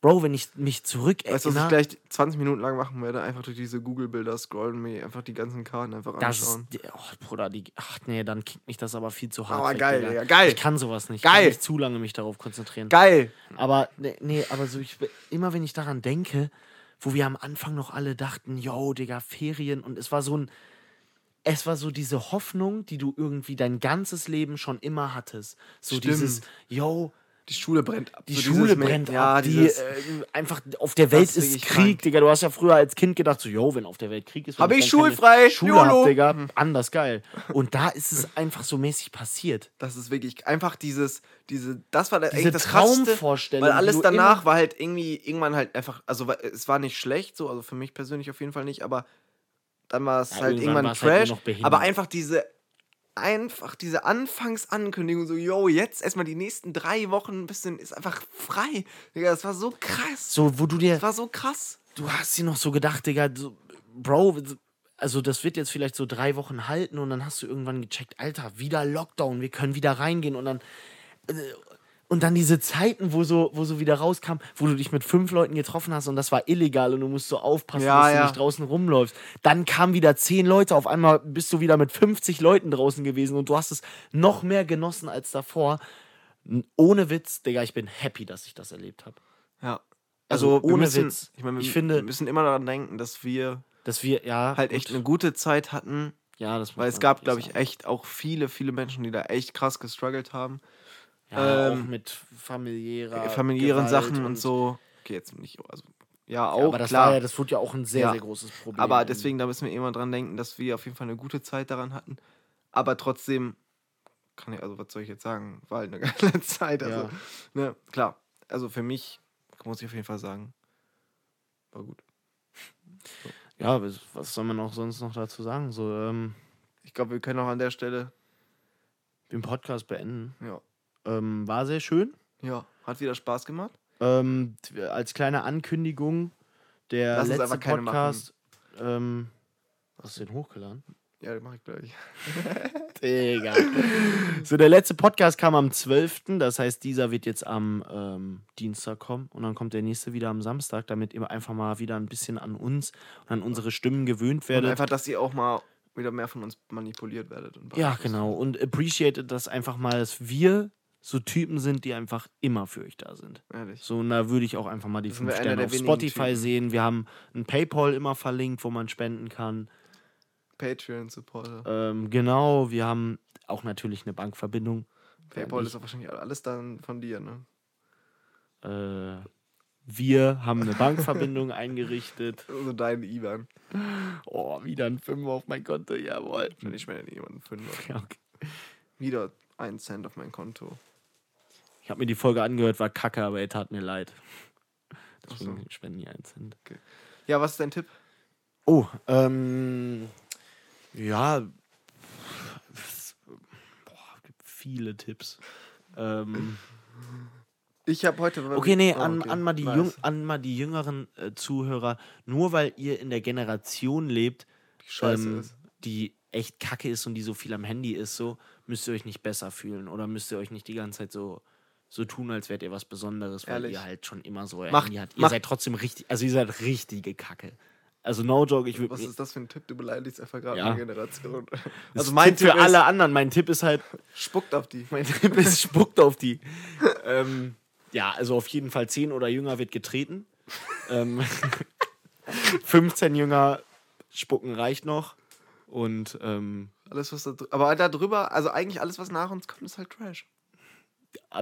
Bro, 0.03 0.21
wenn 0.21 0.33
ich 0.33 0.49
mich 0.55 0.83
zurück 0.83 1.19
weißt 1.25 1.45
du, 1.45 1.55
was 1.55 1.63
ich 1.63 1.69
gleich 1.69 1.87
20 2.09 2.37
Minuten 2.37 2.59
lang 2.59 2.75
machen 2.75 3.01
werde? 3.01 3.21
Einfach 3.21 3.41
durch 3.41 3.55
diese 3.55 3.79
Google-Bilder 3.79 4.37
scrollen, 4.37 4.81
mir 4.81 5.01
einfach 5.01 5.21
die 5.21 5.33
ganzen 5.33 5.63
Karten 5.63 5.93
einfach 5.93 6.19
das 6.19 6.41
anschauen. 6.41 6.67
ist, 6.73 6.81
oh, 6.93 7.25
Bruder, 7.25 7.49
die, 7.49 7.63
ach 7.77 7.99
nee, 8.05 8.25
dann 8.25 8.43
kickt 8.43 8.67
mich 8.67 8.75
das 8.75 8.95
aber 8.95 9.11
viel 9.11 9.29
zu 9.29 9.47
hart. 9.47 9.61
Aber 9.61 9.69
weg, 9.69 9.77
geil, 9.77 10.05
Digga. 10.05 10.25
Geil. 10.25 10.49
Ich 10.49 10.57
kann 10.57 10.77
sowas 10.77 11.07
nicht. 11.07 11.19
Ich 11.19 11.23
Geil. 11.23 11.43
kann 11.43 11.45
nicht 11.45 11.63
zu 11.63 11.77
lange 11.77 11.99
mich 11.99 12.11
darauf 12.11 12.37
konzentrieren. 12.37 12.89
Geil! 12.89 13.31
Aber 13.55 13.87
nee, 13.95 14.17
nee 14.19 14.45
aber 14.49 14.67
so 14.67 14.79
ich, 14.79 14.97
immer 15.29 15.53
wenn 15.53 15.63
ich 15.63 15.71
daran 15.71 16.01
denke, 16.01 16.51
wo 16.99 17.13
wir 17.13 17.25
am 17.25 17.37
Anfang 17.37 17.73
noch 17.73 17.93
alle 17.93 18.17
dachten, 18.17 18.57
yo, 18.57 18.93
Digga, 18.93 19.21
Ferien 19.21 19.79
und 19.79 19.97
es 19.97 20.11
war 20.11 20.21
so 20.21 20.37
ein 20.37 20.51
es 21.45 21.65
war 21.65 21.77
so 21.77 21.91
diese 21.91 22.33
Hoffnung, 22.33 22.85
die 22.85 22.97
du 22.97 23.13
irgendwie 23.15 23.55
dein 23.55 23.79
ganzes 23.79 24.27
Leben 24.27 24.57
schon 24.57 24.79
immer 24.79 25.13
hattest. 25.13 25.57
So 25.79 25.95
Stimmt. 25.95 26.13
dieses, 26.13 26.41
yo, 26.67 27.13
Die 27.49 27.53
Schule 27.53 27.83
brennt 27.83 28.15
ab. 28.15 28.23
die 28.25 28.35
So 28.35 28.41
Schule 28.41 28.77
brennt 28.77 29.09
ja, 29.09 29.35
ab, 29.35 29.43
die 29.43 29.67
äh, 29.67 29.71
einfach 30.31 30.61
auf 30.79 30.95
der 30.95 31.11
Welt 31.11 31.35
ist 31.35 31.51
Krieg, 31.51 31.61
krank. 31.63 32.01
Digga. 32.03 32.21
Du 32.21 32.29
hast 32.29 32.41
ja 32.41 32.49
früher 32.49 32.75
als 32.75 32.95
Kind 32.95 33.17
gedacht, 33.17 33.41
so, 33.41 33.49
yo, 33.49 33.75
wenn 33.75 33.85
auf 33.85 33.97
der 33.97 34.09
Welt 34.09 34.25
Krieg 34.25 34.47
ist, 34.47 34.57
wenn 34.59 34.63
Hab 34.63 34.71
ich 34.71 34.85
schulfrei, 34.87 35.49
Schule 35.49 35.73
YOLO. 35.73 36.01
hab, 36.01 36.05
Digga, 36.07 36.35
anders 36.55 36.91
geil. 36.91 37.21
Und 37.51 37.75
da 37.75 37.89
ist 37.89 38.13
es 38.13 38.29
einfach 38.37 38.63
so 38.63 38.77
mäßig 38.77 39.11
passiert. 39.11 39.71
Das 39.77 39.97
ist 39.97 40.09
wirklich 40.09 40.47
einfach 40.47 40.77
dieses, 40.77 41.21
diese, 41.49 41.81
das 41.91 42.13
war 42.13 42.21
Diese 42.21 42.33
eigentlich 42.33 42.53
das 42.53 42.63
Krasseste, 42.63 43.03
Traumvorstellung, 43.05 43.67
weil 43.67 43.75
alles 43.75 43.99
danach 43.99 44.45
war 44.45 44.55
halt 44.55 44.79
irgendwie, 44.79 45.17
irgendwann 45.17 45.53
halt 45.55 45.75
einfach, 45.75 46.01
also 46.05 46.31
es 46.31 46.69
war 46.69 46.79
nicht 46.79 46.97
schlecht 46.97 47.35
so, 47.35 47.49
also 47.49 47.61
für 47.61 47.75
mich 47.75 47.93
persönlich 47.93 48.29
auf 48.29 48.39
jeden 48.39 48.53
Fall 48.53 48.63
nicht, 48.63 48.83
aber 48.83 49.05
dann 49.89 50.05
war 50.05 50.21
es 50.21 50.29
Ja, 50.31 50.43
halt 50.43 50.61
irgendwann 50.61 50.85
irgendwann 50.85 51.11
halt 51.11 51.27
Trash, 51.29 51.39
behindert. 51.43 51.65
aber 51.65 51.79
einfach 51.79 52.05
diese, 52.07 52.45
einfach 53.15 53.75
diese 53.75 54.05
Anfangsankündigung, 54.05 55.27
so, 55.27 55.35
yo, 55.35 55.67
jetzt 55.67 56.01
erstmal 56.01 56.25
die 56.25 56.35
nächsten 56.35 56.73
drei 56.73 57.09
Wochen 57.09 57.43
ein 57.43 57.45
bisschen, 57.47 57.77
ist 57.79 57.95
einfach 57.95 58.21
frei, 58.31 58.85
Digga, 59.15 59.31
das 59.31 59.43
war 59.43 59.53
so 59.53 59.73
krass, 59.79 60.33
So, 60.33 60.59
wo 60.59 60.65
du 60.65 60.77
dir 60.77 60.93
das 60.95 61.01
war 61.03 61.13
so 61.13 61.27
krass. 61.27 61.79
du 61.95 62.11
hast 62.11 62.37
dir 62.37 62.45
noch 62.45 62.57
so 62.57 62.71
gedacht, 62.71 63.05
Digga, 63.05 63.29
so, 63.35 63.55
Bro, 63.95 64.37
also 64.97 65.21
das 65.21 65.43
wird 65.43 65.57
jetzt 65.57 65.69
vielleicht 65.69 65.95
so 65.95 66.05
drei 66.05 66.35
Wochen 66.35 66.67
halten 66.67 66.97
und 66.97 67.09
dann 67.09 67.25
hast 67.25 67.41
du 67.41 67.47
irgendwann 67.47 67.81
gecheckt, 67.81 68.19
Alter, 68.19 68.57
wieder 68.57 68.85
Lockdown, 68.85 69.41
wir 69.41 69.49
können 69.49 69.75
wieder 69.75 69.91
reingehen 69.93 70.35
und 70.35 70.45
dann 70.45 70.59
äh, 71.27 71.33
und 72.09 72.21
dann 72.23 72.35
diese 72.35 72.59
Zeiten, 72.59 73.11
wo 73.13 73.23
so, 73.23 73.49
wo 73.53 73.63
so 73.65 73.79
wieder 73.79 73.95
rauskam, 73.95 74.33
wo 74.55 74.67
du 74.67 74.75
dich 74.75 74.91
mit 74.91 75.03
fünf 75.03 75.31
Leuten 75.31 75.55
getroffen 75.55 75.93
hast 75.93 76.07
und 76.07 76.15
das 76.15 76.31
war 76.31 76.47
illegal 76.47 76.93
und 76.93 76.99
du 76.99 77.07
musst 77.07 77.27
so 77.29 77.39
aufpassen, 77.39 77.85
Ja, 77.85 78.01
dass 78.03 78.11
du 78.11 78.15
ja. 78.17 78.23
nicht 78.23 78.37
draußen 78.37 78.65
rumläufst. 78.65 79.15
Dann 79.41 79.65
kamen 79.65 79.93
wieder 79.93 80.15
zehn 80.15 80.45
Leute, 80.45 80.75
auf 80.75 80.85
einmal 80.87 81.19
bist 81.19 81.51
du 81.53 81.59
wieder 81.59 81.77
mit 81.77 81.91
50 81.91 82.39
Leuten 82.41 82.69
draußen 82.71 83.03
gewesen 83.03 83.37
und 83.37 83.49
du 83.49 83.55
hast 83.57 83.71
es 83.71 83.81
noch 84.11 84.43
mehr 84.43 84.65
genossen 84.65 85.09
als 85.09 85.31
davor. 85.31 85.79
Ohne 86.75 87.09
Witz, 87.09 87.41
Digga, 87.41 87.63
ich 87.63 87.73
bin 87.73 87.87
happy, 87.87 88.25
dass 88.25 88.45
ich 88.45 88.53
das 88.53 88.71
erlebt 88.71 89.05
habe. 89.05 89.15
Ja. 89.61 89.79
Also, 90.29 90.55
Also, 90.57 90.67
ohne 90.67 90.77
müssen, 90.77 91.05
Witz. 91.05 91.31
Ich, 91.37 91.43
meine, 91.43 91.57
wir, 91.57 91.61
Ich 91.63 91.71
finde- 91.71 91.95
wir 91.95 92.03
müssen 92.03 92.27
immer 92.27 92.43
daran 92.43 92.65
denken, 92.65 92.97
dass 92.97 93.23
wir 93.23 93.63
Dass 93.85 94.03
wir, 94.03 94.25
ja. 94.25 94.55
halt 94.57 94.71
echt 94.71 94.89
eine 94.89 95.01
gute 95.03 95.33
Zeit 95.33 95.71
hatten, 95.71 96.13
Ja, 96.39 96.57
das 96.57 96.75
Weil 96.77 96.89
es 96.89 96.99
gab, 96.99 97.21
glaube 97.21 97.39
ich, 97.39 97.55
echt 97.55 97.85
auch 97.85 98.05
viele, 98.05 98.49
viele 98.49 98.71
Menschen, 98.71 99.03
die 99.03 99.11
da 99.11 99.21
echt 99.21 99.53
krass 99.53 99.79
gestruggelt 99.79 100.33
haben. 100.33 100.59
Ja, 101.33 101.67
ähm, 101.67 101.81
auch 101.83 101.87
mit 101.87 102.09
familiärer. 102.09 103.29
familiären 103.29 103.85
Gewalt 103.87 104.05
Sachen 104.05 104.25
und, 104.25 104.35
so. 104.37 104.79
Okay, 105.01 105.13
jetzt 105.13 105.37
nicht, 105.37 105.59
also 105.69 105.83
ja, 106.25 106.49
auch, 106.49 106.59
Ja, 106.61 106.67
aber 106.67 106.77
das 106.77 106.89
klar. 106.89 107.07
war 107.07 107.13
ja, 107.15 107.19
das 107.19 107.37
wurde 107.37 107.51
ja 107.51 107.57
auch 107.57 107.73
ein 107.73 107.85
sehr, 107.85 108.01
Ja. 108.01 108.11
sehr 108.11 108.21
großes 108.21 108.51
Problem. 108.51 108.79
aber 108.81 109.03
deswegen, 109.05 109.37
da 109.37 109.45
müssen 109.45 109.65
wir 109.67 109.73
immer 109.73 109.91
dran 109.91 110.11
denken, 110.11 110.37
dass 110.37 110.57
wir 110.57 110.75
auf 110.75 110.85
jeden 110.85 110.95
Fall 110.95 111.07
eine 111.07 111.17
gute 111.17 111.41
Zeit 111.41 111.69
daran 111.71 111.93
hatten. 111.93 112.15
Aber 112.71 112.95
trotzdem 112.97 113.55
kann 114.35 114.53
ich, 114.53 114.63
also 114.63 114.77
was 114.77 114.87
soll 114.91 115.01
ich 115.03 115.09
jetzt 115.09 115.21
sagen? 115.23 115.61
War 115.69 115.79
halt 115.79 115.93
eine 115.93 115.99
geile 116.31 116.39
Zeit. 116.41 116.81
Also, 116.81 117.01
Ja. 117.01 117.09
ne, 117.53 117.75
klar. 117.91 118.17
Also 118.47 118.69
für 118.69 118.83
mich 118.83 119.19
muss 119.65 119.81
ich 119.81 119.87
auf 119.87 119.93
jeden 119.93 120.05
Fall 120.05 120.17
sagen, 120.19 120.53
war 121.71 121.83
gut. 121.83 122.01
Ja, 123.59 123.81
was, 123.81 123.99
was 124.13 124.33
soll 124.33 124.43
man 124.45 124.59
auch 124.59 124.73
sonst 124.73 125.01
noch 125.01 125.13
dazu 125.13 125.43
sagen? 125.43 125.71
So, 125.71 125.91
ähm, 125.91 126.35
Ich 126.83 126.93
glaube, 126.93 127.11
wir 127.11 127.19
können 127.19 127.39
auch 127.39 127.47
an 127.47 127.59
der 127.59 127.71
Stelle, 127.71 128.11
den 129.31 129.41
Podcast 129.41 129.87
beenden. 129.87 130.35
ja, 130.41 130.59
Ähm, 131.05 131.47
war 131.47 131.65
sehr 131.65 131.79
schön. 131.79 132.13
ja, 132.41 132.65
hat 132.85 132.99
wieder 132.99 133.15
Spaß 133.15 133.45
gemacht. 133.45 133.71
Ähm, 133.99 134.55
als 134.91 135.13
kleine 135.13 135.43
Ankündigung, 135.43 136.31
der 136.91 137.17
Lass 137.17 137.27
letzte. 137.29 137.57
Podcast. 137.57 138.33
Ähm, 138.79 139.27
hast 140.01 140.17
du 140.19 140.25
den 140.25 140.33
hochgeladen? 140.33 140.83
Ja, 141.21 141.33
das 141.33 141.41
mache 141.43 141.55
ich 141.55 141.63
gleich. 141.63 141.93
Digga. 143.03 143.53
so, 144.43 144.57
der 144.57 144.67
letzte 144.67 144.93
Podcast 144.93 145.37
kam 145.37 145.55
am 145.55 145.71
12. 145.71 146.23
Das 146.39 146.59
heißt, 146.59 146.83
dieser 146.83 147.11
wird 147.11 147.25
jetzt 147.25 147.47
am 147.47 147.83
ähm, 147.89 148.41
Dienstag 148.59 148.99
kommen. 148.99 149.29
Und 149.31 149.43
dann 149.43 149.55
kommt 149.55 149.73
der 149.73 149.81
nächste 149.81 150.11
wieder 150.11 150.29
am 150.29 150.41
Samstag, 150.41 150.87
damit 150.87 151.13
ihr 151.13 151.29
einfach 151.29 151.53
mal 151.53 151.79
wieder 151.79 151.95
ein 151.95 152.07
bisschen 152.07 152.37
an 152.37 152.55
uns 152.55 152.91
und 153.21 153.31
an 153.31 153.41
unsere 153.41 153.71
Stimmen 153.71 154.05
gewöhnt 154.05 154.43
Und 154.43 154.49
werdet. 154.49 154.71
einfach, 154.71 154.85
dass 154.87 155.07
ihr 155.07 155.21
auch 155.21 155.33
mal 155.33 155.61
wieder 155.95 156.11
mehr 156.11 156.27
von 156.27 156.43
uns 156.43 156.57
manipuliert 156.69 157.29
werdet. 157.29 157.57
Und 157.57 157.75
Ja, 157.77 157.97
genau. 158.01 158.33
Und 158.33 158.61
appreciated 158.61 159.31
das 159.31 159.47
einfach 159.47 159.77
mal, 159.77 159.99
dass 159.99 160.27
wir 160.27 160.71
so 161.05 161.19
Typen 161.19 161.59
sind, 161.59 161.83
die 161.83 161.93
einfach 161.93 162.29
immer 162.39 162.65
für 162.65 162.81
euch 162.85 162.95
da 162.95 163.13
sind. 163.17 163.43
Ehrlich. 163.53 163.83
So, 163.83 163.99
und 163.99 164.09
da 164.09 164.29
würde 164.29 164.45
ich 164.45 164.55
auch 164.55 164.67
einfach 164.67 164.87
mal 164.87 165.01
die 165.01 165.09
Das 165.09 165.17
fünf 165.17 165.35
Sterne 165.35 165.65
auf 165.65 165.73
Spotify 165.73 166.27
Typen. 166.27 166.35
sehen. 166.37 166.71
Wir 166.71 166.81
haben 166.81 167.07
ein 167.35 167.43
PayPal 167.43 167.93
immer 167.93 168.15
verlinkt, 168.15 168.63
wo 168.63 168.71
man 168.71 168.87
spenden 168.87 169.27
kann. 169.27 169.69
Patreon-Supporter. 170.57 171.63
Ähm, 171.65 172.09
genau, 172.09 172.71
wir 172.71 172.85
haben 172.85 173.19
auch 173.47 173.63
natürlich 173.63 174.05
eine 174.05 174.13
Bankverbindung. 174.13 174.85
PayPal 175.29 175.59
nicht, 175.59 175.71
ist 175.71 175.75
auch 175.75 175.81
wahrscheinlich 175.81 176.09
alles 176.09 176.41
dann 176.41 176.79
von 176.79 177.01
dir, 177.01 177.19
ne? 177.19 177.45
äh, 178.61 179.27
wir 179.85 180.45
haben 180.45 180.61
eine 180.61 180.71
Bankverbindung 180.73 181.51
eingerichtet. 181.51 182.45
Also 182.47 182.71
dein 182.71 183.03
Ivan. 183.03 183.49
Oh, 184.25 184.63
wieder 184.63 184.85
ein 184.85 184.99
Fünfer 184.99 185.31
auf 185.31 185.49
mein 185.49 185.65
Konto, 185.65 185.95
jawohl. 185.95 186.49
Wenn 186.61 186.73
ich 186.73 186.87
mir 186.87 187.03
jemanden 187.11 187.41
finde. 187.41 187.65
Ja, 187.89 187.97
okay. 187.97 188.47
Wieder 188.99 189.33
ein 189.57 189.79
Cent 189.79 190.05
auf 190.05 190.15
mein 190.15 190.31
Konto. 190.31 190.77
Ich 191.83 191.89
habe 191.89 191.99
mir 191.99 192.05
die 192.05 192.15
Folge 192.15 192.41
angehört, 192.41 192.79
war 192.79 192.89
kacke, 192.89 193.23
aber 193.23 193.41
er 193.41 193.49
tat 193.49 193.71
mir 193.71 193.81
leid. 193.81 194.13
Ach 195.29 195.37
so. 195.37 195.45
Deswegen 195.51 195.69
spenden 195.69 195.99
die 195.99 196.07
einen 196.07 196.23
Cent. 196.23 196.55
Ja, 197.27 197.39
was 197.41 197.51
ist 197.51 197.59
dein 197.59 197.71
Tipp? 197.71 197.87
Oh, 198.65 198.87
ähm, 199.07 200.07
ja, 200.93 201.41
boah, 203.85 204.17
gibt 204.23 204.47
viele 204.47 204.95
Tipps. 204.95 205.39
Ähm, 205.97 206.57
Ich 207.85 208.05
habe 208.05 208.17
heute. 208.19 208.49
okay, 208.55 208.75
nee, 208.77 208.93
Oh, 208.97 209.01
an, 209.01 209.19
okay. 209.21 209.29
an, 209.29 209.41
mal 209.41 209.53
die. 209.53 209.63
Jung, 209.63 209.91
an 210.01 210.23
mal 210.23 210.37
die 210.37 210.57
jüngeren 210.57 211.07
äh, 211.17 211.31
Zuhörer, 211.35 211.97
nur 212.25 212.51
weil 212.53 212.73
ihr 212.77 212.99
in 212.99 213.09
der 213.09 213.19
Generation 213.21 214.07
lebt, 214.07 214.47
Die 214.85 214.89
Scheiße 214.91 215.23
ähm, 215.27 215.39
ist. 215.41 215.55
die 215.83 216.15
echt 216.31 216.59
kacke 216.61 216.89
ist 216.89 217.05
und 217.05 217.15
die 217.15 217.21
so 217.21 217.33
viel 217.33 217.53
am 217.53 217.63
Handy 217.65 217.91
ist, 217.91 218.15
so, 218.15 218.37
müsst 218.65 218.87
ihr 218.87 218.93
euch 218.93 219.05
nicht 219.05 219.21
besser 219.21 219.51
fühlen 219.51 219.87
oder 219.89 220.07
müsst 220.07 220.31
ihr 220.31 220.37
euch 220.37 220.49
nicht 220.51 220.67
die 220.67 220.73
ganze 220.73 220.99
Zeit 220.99 221.11
so, 221.11 221.41
so 221.95 222.05
tun, 222.05 222.31
als 222.31 222.49
wärt 222.49 222.63
ihr 222.63 222.71
was 222.71 222.85
Besonderes, 222.85 223.45
weil 223.45 223.53
Ehrlich. 223.65 223.73
ihr 223.73 223.83
halt 223.83 224.03
schon 224.05 224.21
immer 224.21 224.47
so 224.47 224.63
Macht-. 224.63 224.91
Ihr 224.91 225.07
macht- 225.15 225.29
seid 225.29 225.43
trotzdem 225.43 225.75
richtig, 225.75 226.07
also 226.09 226.25
ihr 226.25 226.31
seid 226.31 226.59
richtige 226.61 227.13
Kacke. 227.13 227.51
Also 228.01 228.23
no 228.23 228.45
joke, 228.45 228.67
ich 228.67 228.79
würde 228.79 228.89
Was 228.89 229.01
ist 229.01 229.19
das 229.19 229.31
für 229.33 229.39
ein 229.41 229.47
Tipp? 229.47 229.67
Du 229.67 229.75
beleidigst 229.75 230.19
einfach 230.19 230.41
gerade 230.41 230.57
Ja. 230.57 230.65
eine 230.65 230.75
Generation. 230.77 231.45
Also 231.51 231.69
Also 231.93 232.11
mein 232.13 232.29
mein 232.29 232.35
Tipp 232.35 232.47
für 232.47 232.53
Tipp 232.53 232.55
ist- 232.55 232.63
alle 232.63 232.83
anderen. 232.85 233.11
Mein 233.13 233.29
Tipp 233.29 233.47
ist 233.47 233.61
halt, 233.63 233.81
Spuckt 234.15 234.55
auf 234.55 234.67
die. 234.67 234.87
mein 234.89 235.05
Tipp 235.05 235.37
ist, 235.37 235.61
spuckt 235.61 235.99
auf 235.99 236.15
die. 236.15 236.39
ähm, 237.05 237.55
ja, 237.91 238.09
also 238.11 238.35
auf 238.35 238.47
jeden 238.47 238.71
Fall 238.71 238.89
10 238.89 239.11
oder 239.11 239.27
jünger 239.27 239.59
wird 239.59 239.71
getreten. 239.71 240.25
ähm, 240.89 241.21
15 242.65 243.15
jünger 243.15 243.61
spucken 244.09 244.55
reicht 244.55 244.85
noch. 244.85 245.15
Und 245.67 246.17
ähm, 246.21 246.69
Alles, 246.89 247.11
was 247.13 247.23
da 247.23 247.31
drüber. 247.31 247.53
Aber 247.53 247.75
da 247.75 247.87
drüber, 247.89 248.31
also 248.31 248.49
eigentlich 248.49 248.81
alles, 248.81 248.99
was 248.99 249.11
nach 249.11 249.31
uns 249.31 249.47
kommt, 249.47 249.61
ist 249.63 249.77
halt 249.77 249.89
Trash. 249.91 250.25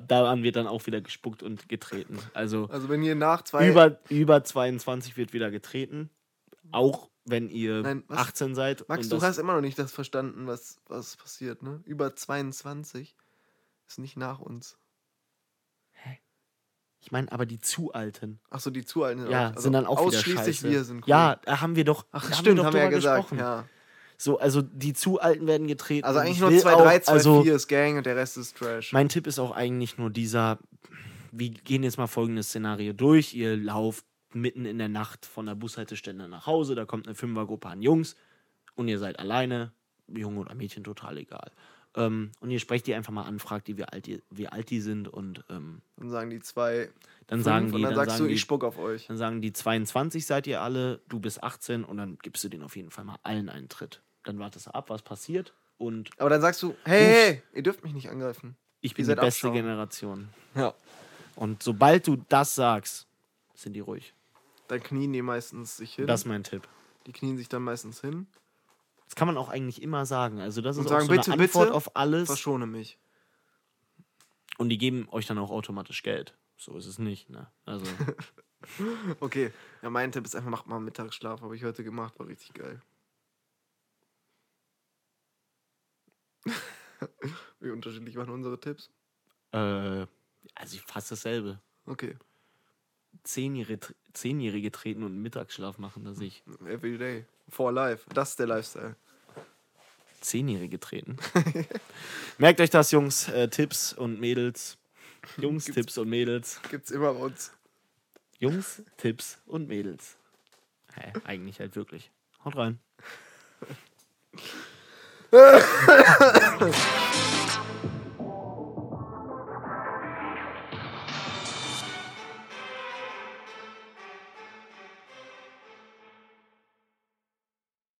Daran 0.08 0.44
wird 0.44 0.56
dann 0.56 0.68
auch 0.68 0.86
wieder 0.86 1.02
gespuckt 1.02 1.44
und 1.44 1.68
getreten. 1.70 2.18
Also 2.34 2.68
Also 2.70 2.90
wenn 2.90 3.04
ihr 3.04 3.16
nach 3.16 3.44
zwei. 3.44 3.70
über, 3.70 4.00
über 4.10 4.44
22 4.44 5.18
wird 5.18 5.34
wieder 5.34 5.52
getreten. 5.52 6.10
Auch 6.72 7.10
wenn 7.26 7.50
ihr 7.50 7.82
Nein, 7.82 8.04
was? 8.08 8.18
18 8.20 8.56
seid. 8.56 8.88
Max, 8.90 9.10
du 9.10 9.22
hast 9.22 9.38
immer 9.38 9.54
noch 9.54 9.62
nicht 9.62 9.78
das 9.78 9.92
verstanden, 9.92 10.48
was, 10.48 10.80
was 10.88 11.18
passiert, 11.18 11.62
ne? 11.64 11.82
Über 11.86 12.16
22 12.16 13.16
ist 13.88 14.00
nicht 14.00 14.18
nach 14.18 14.40
uns. 14.40 14.78
Ich 17.04 17.12
meine, 17.12 17.32
aber 17.32 17.48
die 17.48 17.60
zu 17.60 17.94
alten. 17.94 18.40
Achso, 18.52 18.70
die 18.70 18.86
zu 18.86 19.04
alten 19.04 19.28
Ja, 19.30 19.48
auch- 19.48 19.50
also 19.52 19.62
sind 19.62 19.74
dann 19.74 19.88
auch 19.88 19.98
wieder 20.08 20.18
Ausschließlich 20.20 20.58
scheiße. 20.60 20.70
wir 20.70 20.84
sind 20.84 20.98
cool. 21.04 21.10
Ja, 21.10 21.36
da 21.44 21.60
haben 21.62 21.76
wir 21.76 21.84
doch. 21.84 22.06
Ach, 22.12 22.32
stimmt, 22.32 22.60
doch 22.60 22.66
haben 22.66 22.74
wir 22.76 22.84
ja 22.84 22.90
gesagt. 22.90 23.22
gesprochen. 23.30 23.40
Ja. 23.40 23.66
So, 24.22 24.38
also 24.38 24.62
die 24.62 24.94
zu 24.94 25.20
alten 25.20 25.48
werden 25.48 25.66
getreten. 25.66 26.06
Also 26.06 26.20
eigentlich 26.20 26.36
ich 26.36 26.42
nur 26.42 26.52
will 26.52 26.60
2, 26.60 26.74
auch- 26.74 26.84
3, 26.84 27.00
2, 27.00 27.12
also, 27.12 27.42
4 27.42 27.56
ist 27.56 27.68
Gang 27.68 27.98
und 27.98 28.06
der 28.06 28.16
Rest 28.16 28.38
ist 28.38 28.56
Trash. 28.56 28.94
Mein 28.94 29.10
Tipp 29.10 29.26
ist 29.26 29.40
auch 29.40 29.50
eigentlich 29.50 29.98
nur 29.98 30.12
dieser, 30.12 30.60
wir 31.32 31.50
gehen 31.50 31.82
jetzt 31.82 31.98
mal 31.98 32.06
folgendes 32.06 32.50
Szenario 32.50 32.94
durch. 32.94 33.34
Ihr 33.34 33.58
lauft 33.58 34.06
mitten 34.32 34.66
in 34.66 34.78
der 34.78 34.90
Nacht 34.90 35.26
von 35.26 35.48
der 35.48 35.56
Bushaltestelle 35.56 36.28
nach 36.28 36.46
Hause, 36.46 36.76
da 36.76 36.86
kommt 36.86 37.08
eine 37.08 37.16
Fünfergruppe 37.16 37.68
an 37.68 37.82
Jungs 37.82 38.16
und 38.76 38.88
ihr 38.88 39.00
seid 39.00 39.18
alleine, 39.18 39.72
Junge 40.08 40.40
oder 40.40 40.54
Mädchen, 40.54 40.84
total 40.84 41.18
egal. 41.18 41.50
Ähm, 41.96 42.32
und 42.42 42.52
ihr 42.52 42.60
sprecht 42.60 42.86
die 42.86 42.94
einfach 42.94 43.12
mal 43.12 43.24
an, 43.24 43.40
fragt 43.40 43.68
die, 43.70 43.78
wie 43.78 43.86
alt 43.86 44.06
die, 44.06 44.22
wie 44.30 44.48
alt 44.48 44.70
die 44.70 44.82
sind 44.82 45.08
und 45.08 45.44
ähm, 45.50 45.82
Dann 45.98 46.10
sagen 46.12 46.30
die 46.30 46.40
zwei, 46.42 46.90
dann 47.26 47.42
sagen 47.42 47.70
die, 47.70 47.74
und 47.76 47.82
dann, 47.82 47.90
dann, 47.90 47.96
sagst 47.96 48.12
sagen 48.12 48.24
du, 48.26 48.28
die, 48.30 48.36
ich 48.36 48.42
spuck 48.42 48.64
auf 48.64 48.78
euch. 48.78 49.08
dann 49.08 49.18
sagen 49.18 49.42
die 49.42 49.52
22 49.52 50.28
seid 50.28 50.46
ihr 50.46 50.62
alle, 50.62 51.02
du 51.10 51.20
bist 51.20 51.44
18 51.44 51.84
und 51.84 51.98
dann 51.98 52.20
gibst 52.22 52.44
du 52.44 52.50
denen 52.50 52.64
auf 52.64 52.76
jeden 52.76 52.92
Fall 52.92 53.04
mal 53.04 53.18
allen 53.24 53.50
einen 53.50 53.68
Tritt. 53.68 54.02
Dann 54.24 54.40
wartest 54.40 54.68
du 54.68 54.72
ab, 54.72 54.90
was 54.90 55.02
passiert 55.02 55.54
und 55.78 56.10
Aber 56.20 56.30
dann 56.30 56.42
sagst 56.42 56.62
du, 56.62 56.76
hey, 56.86 57.06
hey, 57.06 57.44
ihr 57.54 57.64
dürft 57.64 57.84
mich 57.84 57.94
nicht 57.94 58.10
angreifen. 58.10 58.56
ich 58.82 58.94
bin 58.94 59.06
die 59.06 59.16
beste 59.16 59.48
Abschaum. 59.48 59.54
Generation. 59.54 60.30
Ja. 60.56 60.74
Und 61.36 61.64
sobald 61.64 62.06
du 62.08 62.18
das 62.30 62.54
sagst, 62.56 63.08
sind 63.56 63.74
die 63.74 63.80
ruhig. 63.80 64.14
Dann 64.68 64.82
knien 64.84 65.12
die 65.14 65.22
meistens 65.22 65.78
sich 65.78 65.96
hin. 65.96 66.08
Das 66.08 66.22
ist 66.22 66.26
mein 66.28 66.44
Tipp. 66.44 66.68
die 67.08 67.12
knien 67.14 67.38
sich 67.38 67.50
dann 67.50 67.64
meistens 67.64 68.00
hin. 68.02 68.28
Das 69.06 69.16
kann 69.16 69.28
man 69.28 69.38
auch 69.38 69.50
eigentlich 69.50 69.82
immer 69.82 70.06
sagen. 70.06 70.40
Also 70.40 70.62
das 70.62 70.78
Und 70.78 70.84
ist 70.86 70.90
sagen, 70.90 71.04
auch 71.04 71.08
so 71.08 71.12
bitte, 71.16 71.32
eine 71.34 71.44
Antwort 71.44 71.66
bitte, 71.66 71.76
auf 71.76 71.96
alles. 71.96 72.28
Verschone 72.28 72.66
mich. 72.68 72.98
Und 74.58 74.70
die 74.70 74.78
geben 74.78 75.08
euch 75.12 75.26
dann 75.26 75.38
auch 75.40 75.50
automatisch 75.52 76.04
Geld. 76.04 76.38
So 76.58 76.78
ist 76.78 76.86
es 76.86 77.00
nicht. 77.00 77.30
Ne? 77.30 77.48
Also 77.66 77.86
Okay. 79.20 79.52
Ja, 79.82 79.90
mein 79.90 80.12
Tipp 80.12 80.26
ist 80.26 80.36
einfach, 80.36 80.50
macht 80.50 80.68
mal 80.68 80.76
einen 80.76 80.86
Mittagsschlaf. 80.86 81.42
Habe 81.42 81.56
ich 81.56 81.64
heute 81.64 81.84
gemacht, 81.84 82.18
war 82.20 82.28
richtig 82.28 82.54
geil. 82.54 82.82
Wie 87.60 87.70
unterschiedlich 87.70 88.16
waren 88.16 88.30
unsere 88.30 88.60
Tipps? 88.60 88.90
äh, 89.54 90.06
also 90.56 90.78
fast 90.88 91.12
dasselbe. 91.12 91.60
Okay. 91.86 92.16
Zehnjährige, 93.24 93.80
Zehnjährige 94.14 94.72
treten 94.72 95.04
und 95.04 95.12
einen 95.12 95.22
Mittagsschlaf 95.22 95.78
machen, 95.78 96.06
dass 96.06 96.20
ich 96.20 96.44
Every 96.66 96.98
day. 96.98 97.26
For 97.50 97.72
life. 97.72 98.10
Das 98.14 98.30
ist 98.32 98.40
der 98.40 98.48
Lifestyle. 98.48 98.96
Zehnjährige 100.22 100.80
treten. 100.80 101.18
Merkt 102.38 102.62
euch 102.62 102.70
das, 102.70 102.92
Jungs. 102.92 103.28
Äh, 103.30 103.50
Tipps 103.50 103.92
und 103.94 104.20
Mädels. 104.20 104.78
Jungs, 105.38 105.66
Gibt's- 105.66 105.76
Tipps 105.82 105.98
und 105.98 106.10
Mädels. 106.10 106.62
Gibt's 106.70 106.92
immer 106.92 107.14
bei 107.14 107.20
uns. 107.20 107.52
Jungs, 108.40 108.82
Tipps 108.98 109.40
und 109.46 109.68
Mädels. 109.68 110.18
Hä, 110.96 111.14
eigentlich 111.26 111.60
halt 111.60 111.76
wirklich. 111.76 112.12
Haut 112.44 112.56
rein. 112.56 112.80
Ha 115.34 115.60
ha 115.86 115.96
ha! 116.20 117.31